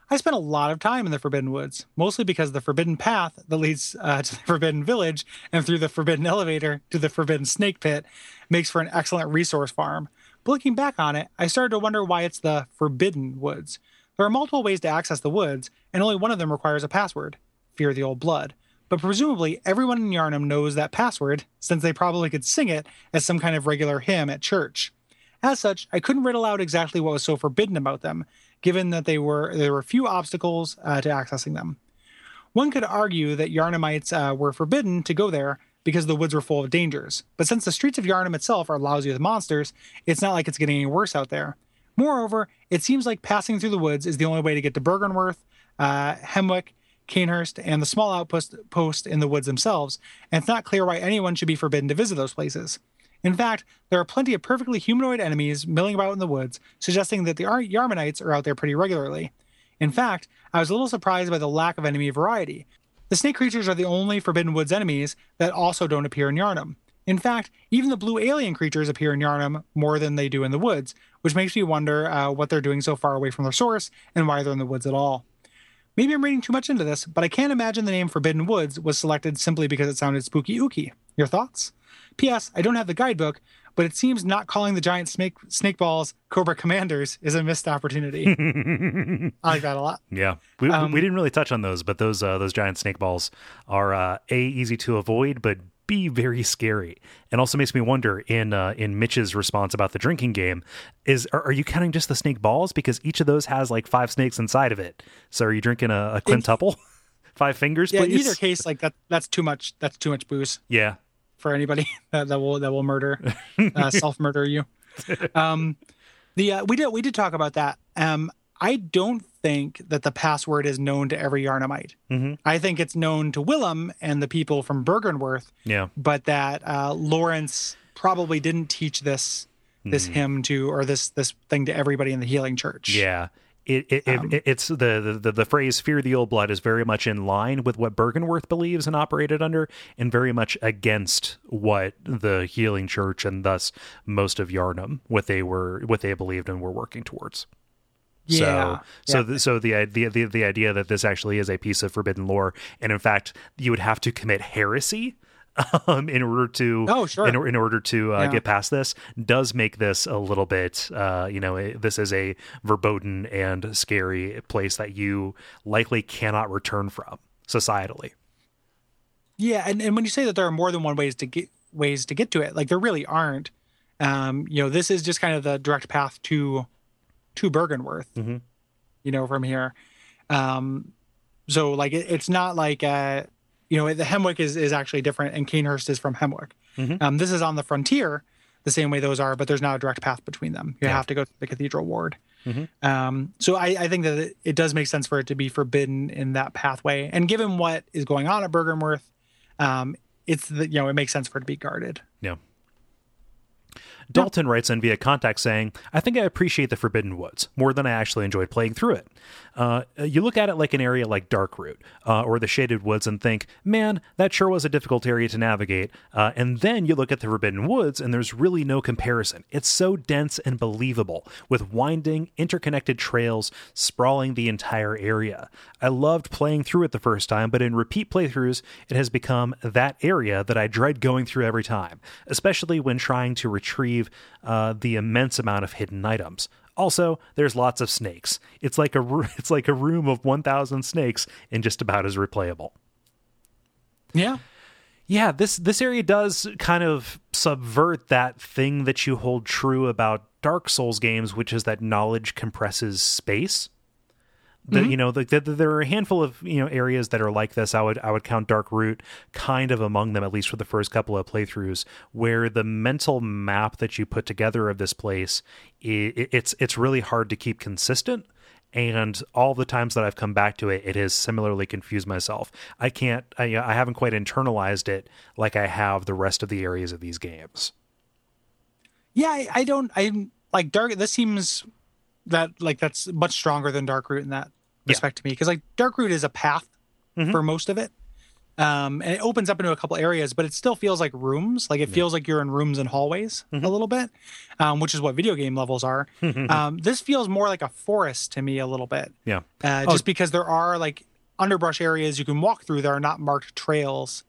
I 0.10 0.18
spent 0.18 0.36
a 0.36 0.40
lot 0.40 0.72
of 0.72 0.80
time 0.80 1.08
in 1.08 1.12
the 1.12 1.18
Forbidden 1.18 1.52
Woods, 1.52 1.88
mostly 1.96 2.24
because 2.24 2.52
the 2.52 2.62
Forbidden 2.62 2.96
Path 2.96 3.40
that 3.48 3.58
leads 3.58 3.96
uh, 4.00 4.22
to 4.24 4.36
the 4.36 4.42
Forbidden 4.42 4.84
Village 4.84 5.26
and 5.52 5.66
through 5.66 5.80
the 5.80 5.90
Forbidden 5.90 6.28
Elevator 6.28 6.82
to 6.92 7.00
the 7.00 7.10
Forbidden 7.10 7.46
Snake 7.46 7.80
Pit 7.80 8.06
makes 8.50 8.70
for 8.70 8.82
an 8.82 8.90
excellent 8.94 9.32
resource 9.32 9.72
farm. 9.72 10.10
But 10.44 10.52
looking 10.52 10.76
back 10.76 11.00
on 11.00 11.16
it, 11.16 11.30
I 11.40 11.48
started 11.48 11.72
to 11.72 11.80
wonder 11.80 12.04
why 12.04 12.22
it's 12.22 12.40
the 12.40 12.68
Forbidden 12.72 13.40
Woods. 13.40 13.80
There 14.16 14.26
are 14.26 14.30
multiple 14.30 14.64
ways 14.64 14.80
to 14.82 14.88
access 14.88 15.20
the 15.20 15.30
woods, 15.30 15.72
and 15.92 16.04
only 16.04 16.16
one 16.16 16.32
of 16.32 16.40
them 16.40 16.52
requires 16.52 16.84
a 16.84 16.88
password 16.88 17.38
Fear 17.74 17.94
the 17.94 18.04
Old 18.04 18.20
Blood. 18.20 18.54
But 18.88 19.02
presumably, 19.02 19.60
everyone 19.66 19.98
in 19.98 20.10
Yharnam 20.12 20.46
knows 20.46 20.76
that 20.76 20.92
password, 20.92 21.46
since 21.60 21.82
they 21.82 21.92
probably 21.92 22.30
could 22.30 22.46
sing 22.46 22.70
it 22.70 22.86
as 23.12 23.26
some 23.26 23.40
kind 23.40 23.56
of 23.56 23.68
regular 23.68 24.00
hymn 24.00 24.30
at 24.30 24.42
church. 24.42 24.94
As 25.46 25.60
such, 25.60 25.88
I 25.94 26.00
couldn't 26.00 26.24
riddle 26.24 26.44
out 26.44 26.60
exactly 26.60 27.00
what 27.00 27.14
was 27.14 27.22
so 27.22 27.38
forbidden 27.38 27.78
about 27.78 28.02
them, 28.02 28.26
given 28.64 28.90
that 28.90 29.06
they 29.06 29.20
were 29.20 29.56
there 29.56 29.72
were 29.72 29.84
few 29.84 30.08
obstacles 30.08 30.76
uh, 30.84 31.02
to 31.02 31.10
accessing 31.10 31.54
them. 31.54 31.78
One 32.54 32.72
could 32.72 32.84
argue 32.84 33.36
that 33.36 33.54
Yharnamites 33.54 34.12
uh, 34.12 34.34
were 34.34 34.54
forbidden 34.54 35.04
to 35.04 35.14
go 35.14 35.30
there 35.30 35.60
because 35.84 36.08
the 36.08 36.16
woods 36.16 36.34
were 36.34 36.42
full 36.42 36.64
of 36.64 36.72
dangers, 36.72 37.26
but 37.38 37.46
since 37.46 37.64
the 37.64 37.72
streets 37.72 38.00
of 38.00 38.06
Yharnam 38.06 38.34
itself 38.34 38.72
are 38.72 38.80
lousy 38.80 39.12
with 39.12 39.20
monsters, 39.20 39.72
it's 40.08 40.20
not 40.20 40.34
like 40.34 40.48
it's 40.48 40.58
getting 40.58 40.78
any 40.78 40.88
worse 40.88 41.16
out 41.16 41.30
there. 41.30 41.58
Moreover, 41.96 42.48
it 42.72 42.82
seems 42.82 43.06
like 43.06 43.22
passing 43.22 43.60
through 43.60 43.70
the 43.70 43.78
woods 43.78 44.08
is 44.08 44.18
the 44.18 44.26
only 44.26 44.42
way 44.42 44.56
to 44.56 44.62
get 44.62 44.74
to 44.74 44.82
Byrgenwerth, 44.82 45.44
uh, 45.78 46.16
Hemwick, 46.16 46.74
Cainhurst, 47.08 47.60
and 47.64 47.84
the 47.84 47.86
small 47.86 48.12
outpost 48.12 48.56
post 48.72 49.06
in 49.06 49.20
the 49.20 49.28
woods 49.28 49.46
themselves, 49.46 50.00
and 50.32 50.42
it's 50.42 50.48
not 50.48 50.64
clear 50.64 50.88
why 50.88 50.98
anyone 50.98 51.36
should 51.36 51.48
be 51.48 51.56
forbidden 51.56 51.88
to 51.90 51.94
visit 51.94 52.16
those 52.16 52.34
places. 52.34 52.80
In 53.26 53.34
fact, 53.34 53.66
there 53.90 54.00
are 54.00 54.06
plenty 54.06 54.36
of 54.36 54.44
perfectly 54.44 54.78
humanoid 54.78 55.20
enemies 55.20 55.66
milling 55.66 55.96
about 55.96 56.14
in 56.14 56.20
the 56.20 56.28
woods, 56.28 56.60
suggesting 56.78 57.24
that 57.24 57.38
the 57.38 57.46
Yharnamites 57.46 58.22
are 58.22 58.32
out 58.32 58.44
there 58.44 58.54
pretty 58.54 58.76
regularly. 58.76 59.32
In 59.80 59.90
fact, 59.90 60.28
I 60.54 60.60
was 60.60 60.70
a 60.70 60.74
little 60.74 60.88
surprised 60.88 61.32
by 61.32 61.40
the 61.40 61.50
lack 61.50 61.80
of 61.80 61.86
enemy 61.86 62.12
variety. 62.12 62.68
The 63.10 63.16
snake 63.16 63.36
creatures 63.36 63.68
are 63.68 63.74
the 63.74 63.84
only 63.84 64.20
Forbidden 64.20 64.54
Woods 64.54 64.72
enemies 64.72 65.16
that 65.40 65.52
also 65.52 65.88
don't 65.88 66.06
appear 66.06 66.30
in 66.30 66.36
Yharnam. 66.36 66.76
In 67.08 67.18
fact, 67.18 67.50
even 67.72 67.90
the 67.90 67.98
blue 67.98 68.20
alien 68.20 68.54
creatures 68.54 68.90
appear 68.90 69.12
in 69.12 69.22
Yharnam 69.22 69.64
more 69.74 69.98
than 69.98 70.18
they 70.18 70.30
do 70.30 70.44
in 70.44 70.52
the 70.52 70.60
woods, 70.60 70.94
which 71.22 71.34
makes 71.34 71.56
me 71.56 71.64
wonder 71.64 72.08
uh, 72.08 72.30
what 72.30 72.50
they're 72.50 72.62
doing 72.62 72.80
so 72.80 72.96
far 72.96 73.16
away 73.16 73.32
from 73.32 73.44
their 73.46 73.52
source 73.52 73.90
and 74.14 74.28
why 74.28 74.44
they're 74.44 74.54
in 74.54 74.60
the 74.60 74.68
woods 74.68 74.86
at 74.86 74.94
all. 74.94 75.26
Maybe 75.98 76.14
I'm 76.14 76.24
reading 76.24 76.42
too 76.42 76.54
much 76.54 76.70
into 76.70 76.84
this, 76.84 77.06
but 77.06 77.24
I 77.24 77.28
can't 77.28 77.52
imagine 77.52 77.86
the 77.86 77.92
name 77.92 78.08
Forbidden 78.08 78.46
Woods 78.46 78.80
was 78.80 79.00
selected 79.00 79.40
simply 79.40 79.68
because 79.68 79.88
it 79.88 79.98
sounded 79.98 80.24
spooky 80.24 80.60
ooky. 80.60 80.92
Your 81.18 81.26
thoughts? 81.26 81.72
P.S. 82.18 82.52
I 82.56 82.62
don't 82.62 82.76
have 82.76 82.88
the 82.88 82.94
guidebook, 82.94 83.42
but 83.76 83.86
it 83.86 83.96
seems 83.96 84.24
not 84.24 84.48
calling 84.48 84.74
the 84.74 84.82
giant 84.82 85.10
snake 85.10 85.34
snake 85.50 85.78
balls 85.78 86.14
Cobra 86.30 86.56
Commanders 86.56 87.20
is 87.22 87.36
a 87.36 87.44
missed 87.44 87.68
opportunity. 87.68 88.26
I 89.44 89.50
like 89.50 89.62
that 89.62 89.78
a 89.78 89.82
lot. 89.82 90.02
Yeah, 90.12 90.36
we, 90.60 90.70
um, 90.70 90.92
we 90.92 91.02
didn't 91.02 91.16
really 91.16 91.30
touch 91.30 91.52
on 91.52 91.62
those, 91.62 91.84
but 91.84 91.98
those 91.98 92.24
uh, 92.24 92.38
those 92.38 92.54
giant 92.54 92.78
snake 92.78 93.00
balls 93.00 93.32
are 93.68 93.94
uh, 93.94 94.18
a 94.30 94.40
easy 94.40 94.78
to 94.78 94.98
avoid, 94.98 95.42
but 95.42 95.60
b 95.88 96.08
very 96.08 96.44
scary, 96.44 96.98
and 97.32 97.40
also 97.40 97.58
makes 97.58 97.76
me 97.76 97.82
wonder 97.82 98.20
in 98.20 98.54
uh, 98.54 98.74
in 98.78 98.98
Mitch's 98.98 99.36
response 99.36 99.74
about 99.74 99.92
the 99.92 100.00
drinking 100.00 100.34
game 100.34 100.64
is 101.06 101.28
are, 101.34 101.44
are, 101.44 101.52
you 101.52 101.64
counting 101.64 101.92
just 101.92 102.08
the 102.08 102.16
snake 102.16 102.42
balls 102.42 102.72
because 102.72 103.00
each 103.04 103.20
of 103.20 103.28
those 103.28 103.46
has 103.48 103.70
like 103.70 103.88
five 103.88 104.12
snakes 104.12 104.40
inside 104.40 104.72
of 104.72 104.80
it? 104.80 105.04
So 105.30 105.46
are 105.46 105.54
you 105.54 105.62
drinking 105.62 105.92
a, 105.92 106.14
a 106.16 106.22
quintuple? 106.22 106.76
five 107.36 107.58
fingers, 107.58 107.92
yeah, 107.92 108.02
please. 108.02 108.14
In 108.14 108.20
either 108.20 108.36
case, 108.36 108.66
like 108.66 108.80
that 108.80 108.94
that's 109.10 109.28
too 109.28 109.44
much. 109.44 109.74
That's 109.80 109.98
too 109.98 110.10
much 110.10 110.28
booze. 110.28 110.60
Yeah, 110.68 110.96
for 111.46 111.54
anybody 111.54 111.88
that, 112.12 112.28
that 112.28 112.40
will 112.40 112.60
that 112.60 112.72
will 112.72 112.82
murder 112.82 113.20
uh, 113.76 113.92
self 113.92 114.20
murder 114.20 114.44
you. 114.44 114.66
Um, 115.36 115.76
the 116.36 116.54
uh, 116.54 116.66
we 116.66 116.76
did 116.76 116.88
we 116.88 117.04
did 117.04 117.14
talk 117.14 117.34
about 117.34 117.54
that. 117.54 117.78
Um, 117.96 118.32
I 118.60 118.78
don't 118.78 119.24
think 119.44 119.80
that 119.90 120.02
the 120.02 120.12
password 120.12 120.66
is 120.66 120.80
known 120.80 121.10
to 121.10 121.20
every 121.20 121.44
Yharnamite. 121.44 121.94
Mm-hmm. 122.10 122.34
I 122.44 122.58
think 122.58 122.80
it's 122.80 122.96
known 122.96 123.32
to 123.34 123.42
Willem 123.42 123.94
and 124.02 124.24
the 124.24 124.28
people 124.28 124.64
from 124.64 124.84
Byrgenwerth. 124.84 125.52
Yeah, 125.66 125.90
but 125.96 126.24
that 126.24 126.68
uh, 126.68 126.96
Lawrence 126.96 127.78
probably 127.94 128.40
didn't 128.40 128.72
teach 128.72 129.02
this 129.02 129.48
this 129.84 130.08
mm. 130.08 130.14
hymn 130.14 130.42
to 130.44 130.72
or 130.72 130.84
this 130.84 131.10
this 131.10 131.36
thing 131.48 131.68
to 131.68 131.76
everybody 131.78 132.12
in 132.12 132.22
the 132.22 132.26
healing 132.26 132.56
church. 132.56 132.90
Yeah, 132.90 133.28
it, 133.66 133.86
it, 133.90 134.08
um, 134.08 134.32
it, 134.32 134.44
it's 134.46 134.68
the, 134.68 135.20
the 135.22 135.32
the 135.32 135.46
phrase 135.46 135.80
"fear 135.80 136.02
the 136.02 136.14
old 136.14 136.30
blood" 136.30 136.52
is 136.52 136.60
very 136.60 136.86
much 136.86 137.08
in 137.08 137.26
line 137.26 137.64
with 137.64 137.78
what 137.78 137.96
Byrgenwerth 137.96 138.48
believes 138.48 138.86
and 138.86 138.96
operated 138.96 139.42
under, 139.42 139.68
and 139.98 140.12
very 140.12 140.32
much 140.32 140.58
against 140.62 141.38
what 141.46 141.94
the 142.04 142.46
Healing 142.46 142.88
Church 142.88 143.26
and 143.26 143.44
thus 143.44 143.72
most 144.06 144.40
of 144.40 144.50
Yharnam 144.50 145.00
what 145.08 145.26
they 145.28 145.42
were 145.42 145.82
what 145.86 146.02
they 146.02 146.14
believed 146.14 146.48
and 146.48 146.62
were 146.62 146.72
working 146.72 147.04
towards. 147.04 147.48
Yeah. 148.28 148.80
So, 148.80 148.84
so, 149.06 149.18
yeah. 149.18 149.24
the, 149.24 149.40
so 149.40 149.60
the, 149.60 149.86
the 149.86 150.08
the 150.10 150.26
the 150.26 150.44
idea 150.44 150.74
that 150.74 150.88
this 150.88 151.04
actually 151.04 151.40
is 151.40 151.50
a 151.50 151.58
piece 151.58 151.84
of 151.84 151.92
forbidden 151.92 152.28
lore, 152.28 152.54
and 152.80 152.92
in 152.92 153.00
fact, 153.00 153.36
you 153.58 153.72
would 153.72 153.80
have 153.80 154.00
to 154.02 154.12
commit 154.12 154.42
heresy 154.42 155.16
um, 155.88 156.10
in 156.10 156.22
order 156.22 156.48
to 156.48 156.86
oh 156.90 157.06
sure 157.06 157.28
in, 157.28 157.36
in 157.48 157.56
order 157.56 157.80
to 157.80 158.14
uh, 158.14 158.24
yeah. 158.24 158.32
get 158.32 158.44
past 158.44 158.72
this 158.72 158.94
does 159.24 159.54
make 159.54 159.78
this 159.78 160.06
a 160.06 160.18
little 160.18 160.46
bit 160.46 160.90
uh, 160.94 161.30
you 161.32 161.40
know 161.40 161.72
this 161.72 161.98
is 161.98 162.12
a 162.12 162.36
verboten 162.64 163.26
and 163.28 163.78
scary 163.78 164.42
place 164.48 164.78
that 164.78 164.96
you 164.96 165.34
likely 165.64 166.02
cannot 166.02 166.52
return 166.52 166.90
from 166.90 167.20
societally. 167.48 168.12
Yeah, 169.38 169.64
and, 169.68 169.82
and 169.82 169.96
when 169.96 170.06
you 170.06 170.12
say 170.12 170.26
that 170.26 170.36
there 170.36 170.46
are 170.46 170.52
more 170.52 170.72
than 170.72 170.84
one 170.84 170.96
ways 170.96 171.16
to 171.16 171.26
get 171.26 171.50
ways 171.74 172.06
to 172.08 172.16
get 172.16 172.32
to 172.32 172.42
it, 172.42 172.56
like 172.56 172.70
there 172.70 172.80
really 172.80 173.06
aren't. 173.06 173.52
Um, 174.00 174.46
you 174.50 174.64
know, 174.64 174.70
this 174.70 174.90
is 174.90 175.02
just 175.02 175.22
kind 175.22 175.36
of 175.36 175.44
the 175.44 175.58
direct 175.58 175.88
path 175.90 176.22
to 176.24 176.66
to 177.36 177.52
Byrgenwerth. 177.52 178.08
Mm-hmm. 178.16 178.38
You 179.04 179.12
know, 179.12 179.28
from 179.28 179.44
here. 179.44 179.74
Um, 180.30 180.94
so 181.48 181.74
like 181.74 181.94
it, 181.94 182.08
it's 182.10 182.30
not 182.30 182.56
like 182.56 182.84
uh 182.84 183.24
you 183.70 183.78
know, 183.78 183.94
the 183.94 184.04
Hemwick 184.04 184.40
is, 184.40 184.56
is 184.56 184.72
actually 184.72 185.02
different, 185.02 185.36
and 185.36 185.48
Cainhurst 185.48 185.90
is 185.90 186.00
from 186.00 186.16
Hemwick. 186.16 186.52
Mm-hmm. 186.78 187.02
Um, 187.02 187.18
this 187.18 187.32
is 187.32 187.42
on 187.42 187.56
the 187.56 187.64
frontier, 187.64 188.24
the 188.64 188.72
same 188.72 188.90
way 188.90 189.00
those 189.00 189.20
are, 189.20 189.36
but 189.36 189.48
there's 189.48 189.62
not 189.62 189.76
a 189.76 189.80
direct 189.80 190.02
path 190.02 190.24
between 190.26 190.54
them. 190.54 190.76
You 190.82 190.88
yeah. 190.88 190.94
have 190.96 191.08
to 191.08 191.16
go 191.16 191.24
to 191.24 191.32
the 191.40 191.48
Cathedral 191.48 191.86
Ward. 191.86 192.18
Mm-hmm. 192.46 192.88
Um, 192.88 193.34
so 193.40 193.56
I, 193.56 193.68
I, 193.80 193.88
think 193.88 194.04
that 194.04 194.18
it, 194.20 194.38
it, 194.44 194.56
does 194.56 194.76
make 194.76 194.86
sense 194.86 195.08
for 195.08 195.18
it 195.18 195.28
to 195.28 195.36
be 195.36 195.50
forbidden 195.50 196.12
in 196.12 196.34
that 196.34 196.54
pathway. 196.54 197.10
And 197.12 197.28
given 197.28 197.58
what 197.58 197.86
is 197.92 198.06
going 198.06 198.28
on 198.28 198.44
at 198.44 198.52
Byrgenwerth, 198.52 199.02
um, 199.58 199.96
it's 200.28 200.48
the, 200.50 200.68
you 200.68 200.80
know 200.80 200.88
it 200.88 200.94
makes 200.94 201.12
sense 201.12 201.28
for 201.28 201.40
it 201.40 201.42
to 201.42 201.46
be 201.46 201.56
guarded. 201.56 202.02
Yeah. 202.22 202.36
Dalton 204.12 204.48
writes 204.48 204.70
in 204.70 204.82
via 204.82 204.98
contact 204.98 205.40
saying, 205.40 205.74
I 205.94 206.00
think 206.00 206.18
I 206.18 206.22
appreciate 206.22 206.70
the 206.70 206.76
Forbidden 206.76 207.18
Woods 207.18 207.50
more 207.56 207.74
than 207.74 207.86
I 207.86 207.92
actually 207.92 208.26
enjoyed 208.26 208.50
playing 208.50 208.74
through 208.74 208.96
it. 208.96 209.08
Uh, 209.56 209.84
you 209.98 210.22
look 210.22 210.38
at 210.38 210.50
it 210.50 210.56
like 210.56 210.74
an 210.74 210.82
area 210.82 211.08
like 211.08 211.30
Darkroot 211.30 211.78
uh, 212.06 212.24
or 212.24 212.40
the 212.40 212.48
Shaded 212.48 212.84
Woods 212.84 213.08
and 213.08 213.22
think, 213.22 213.48
man, 213.64 214.02
that 214.18 214.34
sure 214.34 214.50
was 214.50 214.66
a 214.66 214.70
difficult 214.70 215.06
area 215.06 215.30
to 215.30 215.38
navigate. 215.38 215.92
Uh, 216.14 216.32
and 216.36 216.60
then 216.60 216.86
you 216.86 216.94
look 216.94 217.12
at 217.12 217.22
the 217.22 217.28
Forbidden 217.28 217.68
Woods 217.68 218.02
and 218.02 218.14
there's 218.14 218.34
really 218.34 218.64
no 218.64 218.82
comparison. 218.82 219.46
It's 219.52 219.70
so 219.70 219.96
dense 219.96 220.40
and 220.40 220.60
believable, 220.60 221.26
with 221.48 221.72
winding, 221.72 222.32
interconnected 222.38 223.00
trails 223.00 223.50
sprawling 223.74 224.34
the 224.34 224.50
entire 224.50 224.98
area. 224.98 225.50
I 225.82 225.88
loved 225.88 226.32
playing 226.32 226.64
through 226.64 226.84
it 226.84 226.92
the 226.92 227.00
first 227.00 227.30
time, 227.30 227.50
but 227.50 227.62
in 227.62 227.76
repeat 227.76 228.10
playthroughs, 228.10 228.62
it 228.90 228.98
has 228.98 229.10
become 229.10 229.56
that 229.62 229.96
area 230.02 230.44
that 230.44 230.58
I 230.58 230.68
dread 230.68 231.00
going 231.00 231.26
through 231.26 231.46
every 231.46 231.64
time, 231.64 232.02
especially 232.28 232.80
when 232.80 232.98
trying 232.98 233.36
to 233.36 233.50
retrieve 233.50 233.95
uh, 234.44 234.74
the 234.74 234.96
immense 234.96 235.40
amount 235.40 235.64
of 235.64 235.74
hidden 235.74 236.06
items. 236.06 236.50
Also, 236.78 237.20
there's 237.36 237.56
lots 237.56 237.80
of 237.82 237.90
snakes. 237.90 238.40
It's 238.62 238.78
like 238.78 238.96
a 238.96 239.02
it's 239.38 239.52
like 239.52 239.68
a 239.68 239.74
room 239.74 240.08
of 240.08 240.26
1000 240.26 240.84
snakes 240.84 241.28
and 241.52 241.64
just 241.64 241.82
about 241.82 242.06
as 242.06 242.18
replayable. 242.18 242.72
Yeah. 244.14 244.38
Yeah, 245.08 245.32
this 245.32 245.58
this 245.58 245.82
area 245.82 246.02
does 246.02 246.48
kind 246.58 246.84
of 246.84 247.20
subvert 247.32 248.08
that 248.08 248.42
thing 248.42 248.86
that 248.86 249.06
you 249.06 249.18
hold 249.18 249.46
true 249.46 249.88
about 249.88 250.24
Dark 250.42 250.68
Souls 250.68 251.00
games, 251.00 251.36
which 251.36 251.54
is 251.54 251.64
that 251.66 251.80
knowledge 251.80 252.34
compresses 252.34 253.04
space. 253.04 253.70
The, 254.68 254.80
mm-hmm. 254.80 254.92
you 254.92 254.98
know 254.98 255.12
the, 255.12 255.24
the, 255.26 255.40
there 255.40 255.70
are 255.72 255.82
a 255.82 255.86
handful 255.86 256.24
of 256.24 256.42
you 256.42 256.60
know 256.60 256.68
areas 256.68 257.10
that 257.10 257.22
are 257.22 257.32
like 257.32 257.54
this. 257.54 257.76
I 257.76 257.82
would 257.82 258.00
I 258.00 258.12
would 258.12 258.24
count 258.24 258.48
Darkroot 258.48 259.02
kind 259.32 259.70
of 259.72 259.80
among 259.80 260.14
them, 260.14 260.24
at 260.24 260.34
least 260.34 260.50
for 260.50 260.56
the 260.56 260.66
first 260.66 260.90
couple 260.90 261.16
of 261.18 261.28
playthroughs, 261.28 261.86
where 262.14 262.50
the 262.50 262.64
mental 262.64 263.22
map 263.22 263.78
that 263.78 264.00
you 264.00 264.06
put 264.06 264.26
together 264.26 264.70
of 264.70 264.80
this 264.80 264.94
place 264.94 265.44
it, 265.82 266.30
it's 266.32 266.56
it's 266.60 266.78
really 266.78 267.02
hard 267.02 267.30
to 267.30 267.36
keep 267.36 267.60
consistent. 267.60 268.26
And 268.74 269.22
all 269.34 269.56
the 269.56 269.64
times 269.64 269.94
that 269.94 270.04
I've 270.04 270.18
come 270.18 270.34
back 270.34 270.58
to 270.58 270.70
it, 270.70 270.82
it 270.84 270.98
has 270.98 271.14
similarly 271.14 271.66
confused 271.66 272.08
myself. 272.08 272.52
I 272.78 272.90
can't, 272.90 273.24
I, 273.38 273.56
I 273.56 273.72
haven't 273.72 273.94
quite 273.94 274.12
internalized 274.12 274.90
it 274.90 275.10
like 275.38 275.56
I 275.56 275.68
have 275.68 276.06
the 276.06 276.14
rest 276.14 276.44
of 276.44 276.50
the 276.50 276.62
areas 276.64 276.92
of 276.92 277.00
these 277.00 277.18
games. 277.18 277.72
Yeah, 279.14 279.30
I, 279.30 279.48
I 279.54 279.64
don't. 279.64 279.92
I'm 279.96 280.32
like 280.52 280.72
dark. 280.72 280.94
This 280.96 281.12
seems 281.12 281.64
that 282.28 282.52
like 282.60 282.80
that's 282.80 283.08
much 283.12 283.34
stronger 283.34 283.72
than 283.72 283.86
Darkroot 283.88 284.22
in 284.22 284.30
that 284.30 284.52
respect 284.88 285.20
yeah. 285.20 285.22
to 285.22 285.28
me 285.28 285.32
because 285.32 285.48
like 285.48 285.62
Darkroot 285.78 286.10
is 286.12 286.24
a 286.24 286.30
path 286.30 286.68
mm-hmm. 287.18 287.32
for 287.32 287.42
most 287.44 287.70
of 287.70 287.78
it. 287.78 287.92
Um, 288.58 289.02
and 289.02 289.12
it 289.16 289.20
opens 289.22 289.50
up 289.50 289.60
into 289.60 289.74
a 289.74 289.76
couple 289.76 289.98
areas, 289.98 290.32
but 290.32 290.46
it 290.46 290.54
still 290.54 290.76
feels 290.76 291.02
like 291.02 291.12
rooms. 291.14 291.70
Like 291.70 291.82
it 291.82 291.90
feels 291.90 292.14
like 292.14 292.26
you're 292.26 292.40
in 292.42 292.50
rooms 292.50 292.78
and 292.78 292.88
hallways 292.88 293.44
Mm-hmm. 293.52 293.66
a 293.66 293.70
little 293.70 293.88
bit, 293.88 294.10
um, 294.60 294.80
which 294.80 294.94
is 294.94 295.02
what 295.02 295.14
video 295.14 295.36
game 295.36 295.56
levels 295.56 295.84
are. 295.84 296.08
um, 296.22 296.78
this 296.78 297.02
feels 297.02 297.28
more 297.28 297.50
like 297.50 297.62
a 297.62 297.68
forest 297.68 298.32
to 298.34 298.42
me 298.42 298.60
a 298.60 298.66
little 298.68 298.88
bit, 298.88 299.12
Yeah. 299.26 299.42
uh, 299.62 299.84
Oh. 299.88 299.92
just 299.92 300.06
because 300.06 300.32
there 300.32 300.46
are 300.46 300.78
like 300.78 301.06
underbrush 301.38 301.82
areas 301.82 302.18
you 302.18 302.24
can 302.24 302.40
walk 302.40 302.64
through 302.64 302.82
that 302.84 302.88
are 302.90 303.00
not 303.02 303.20
marked 303.20 303.58
trails 303.58 304.24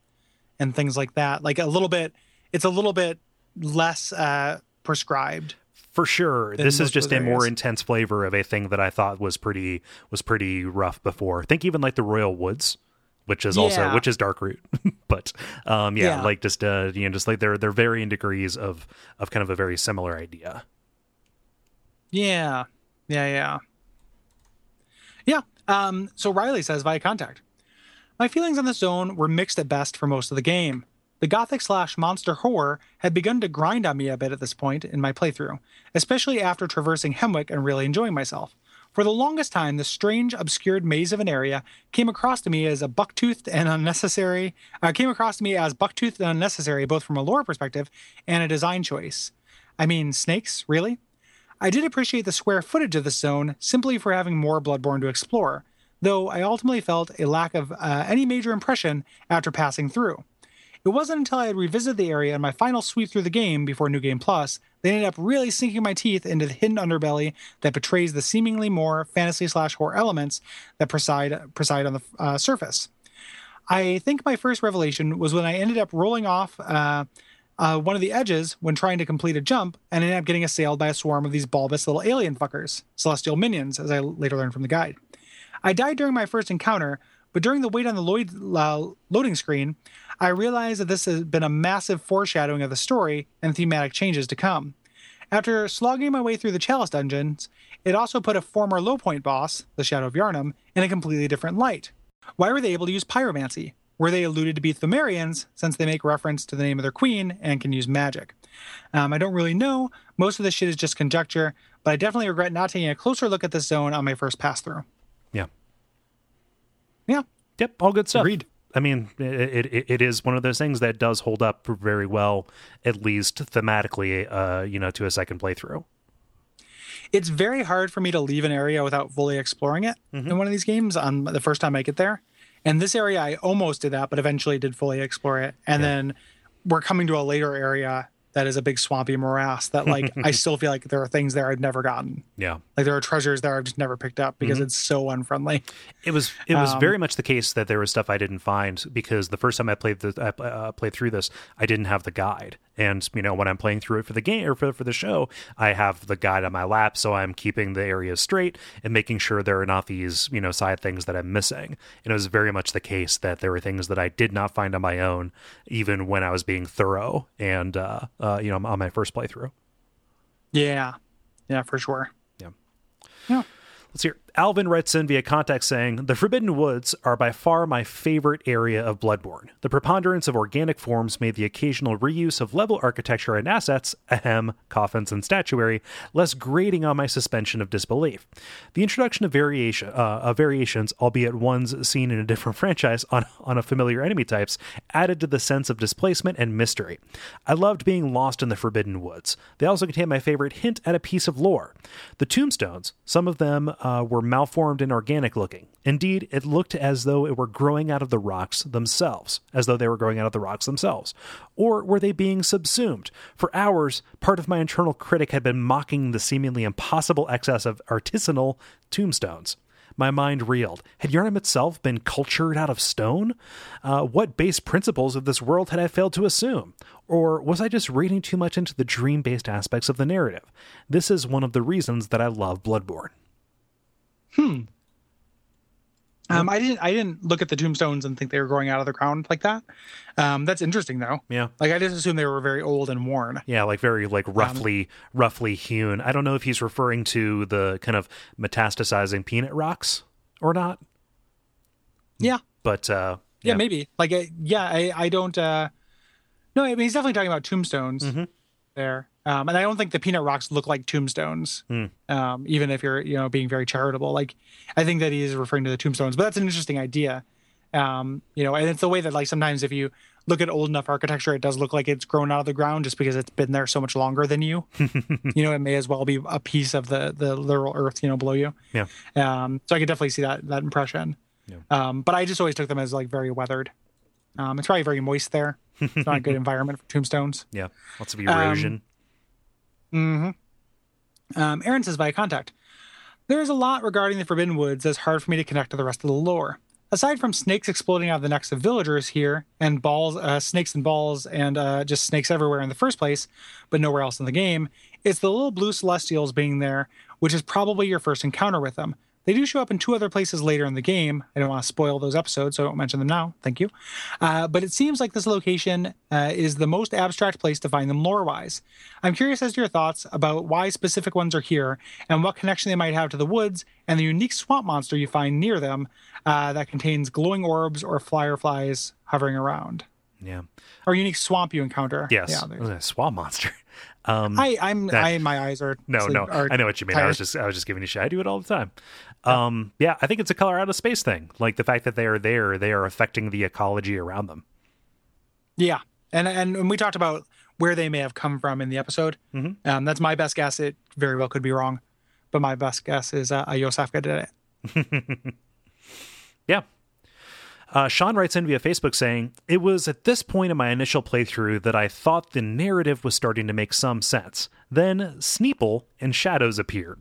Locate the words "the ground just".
272.47-272.97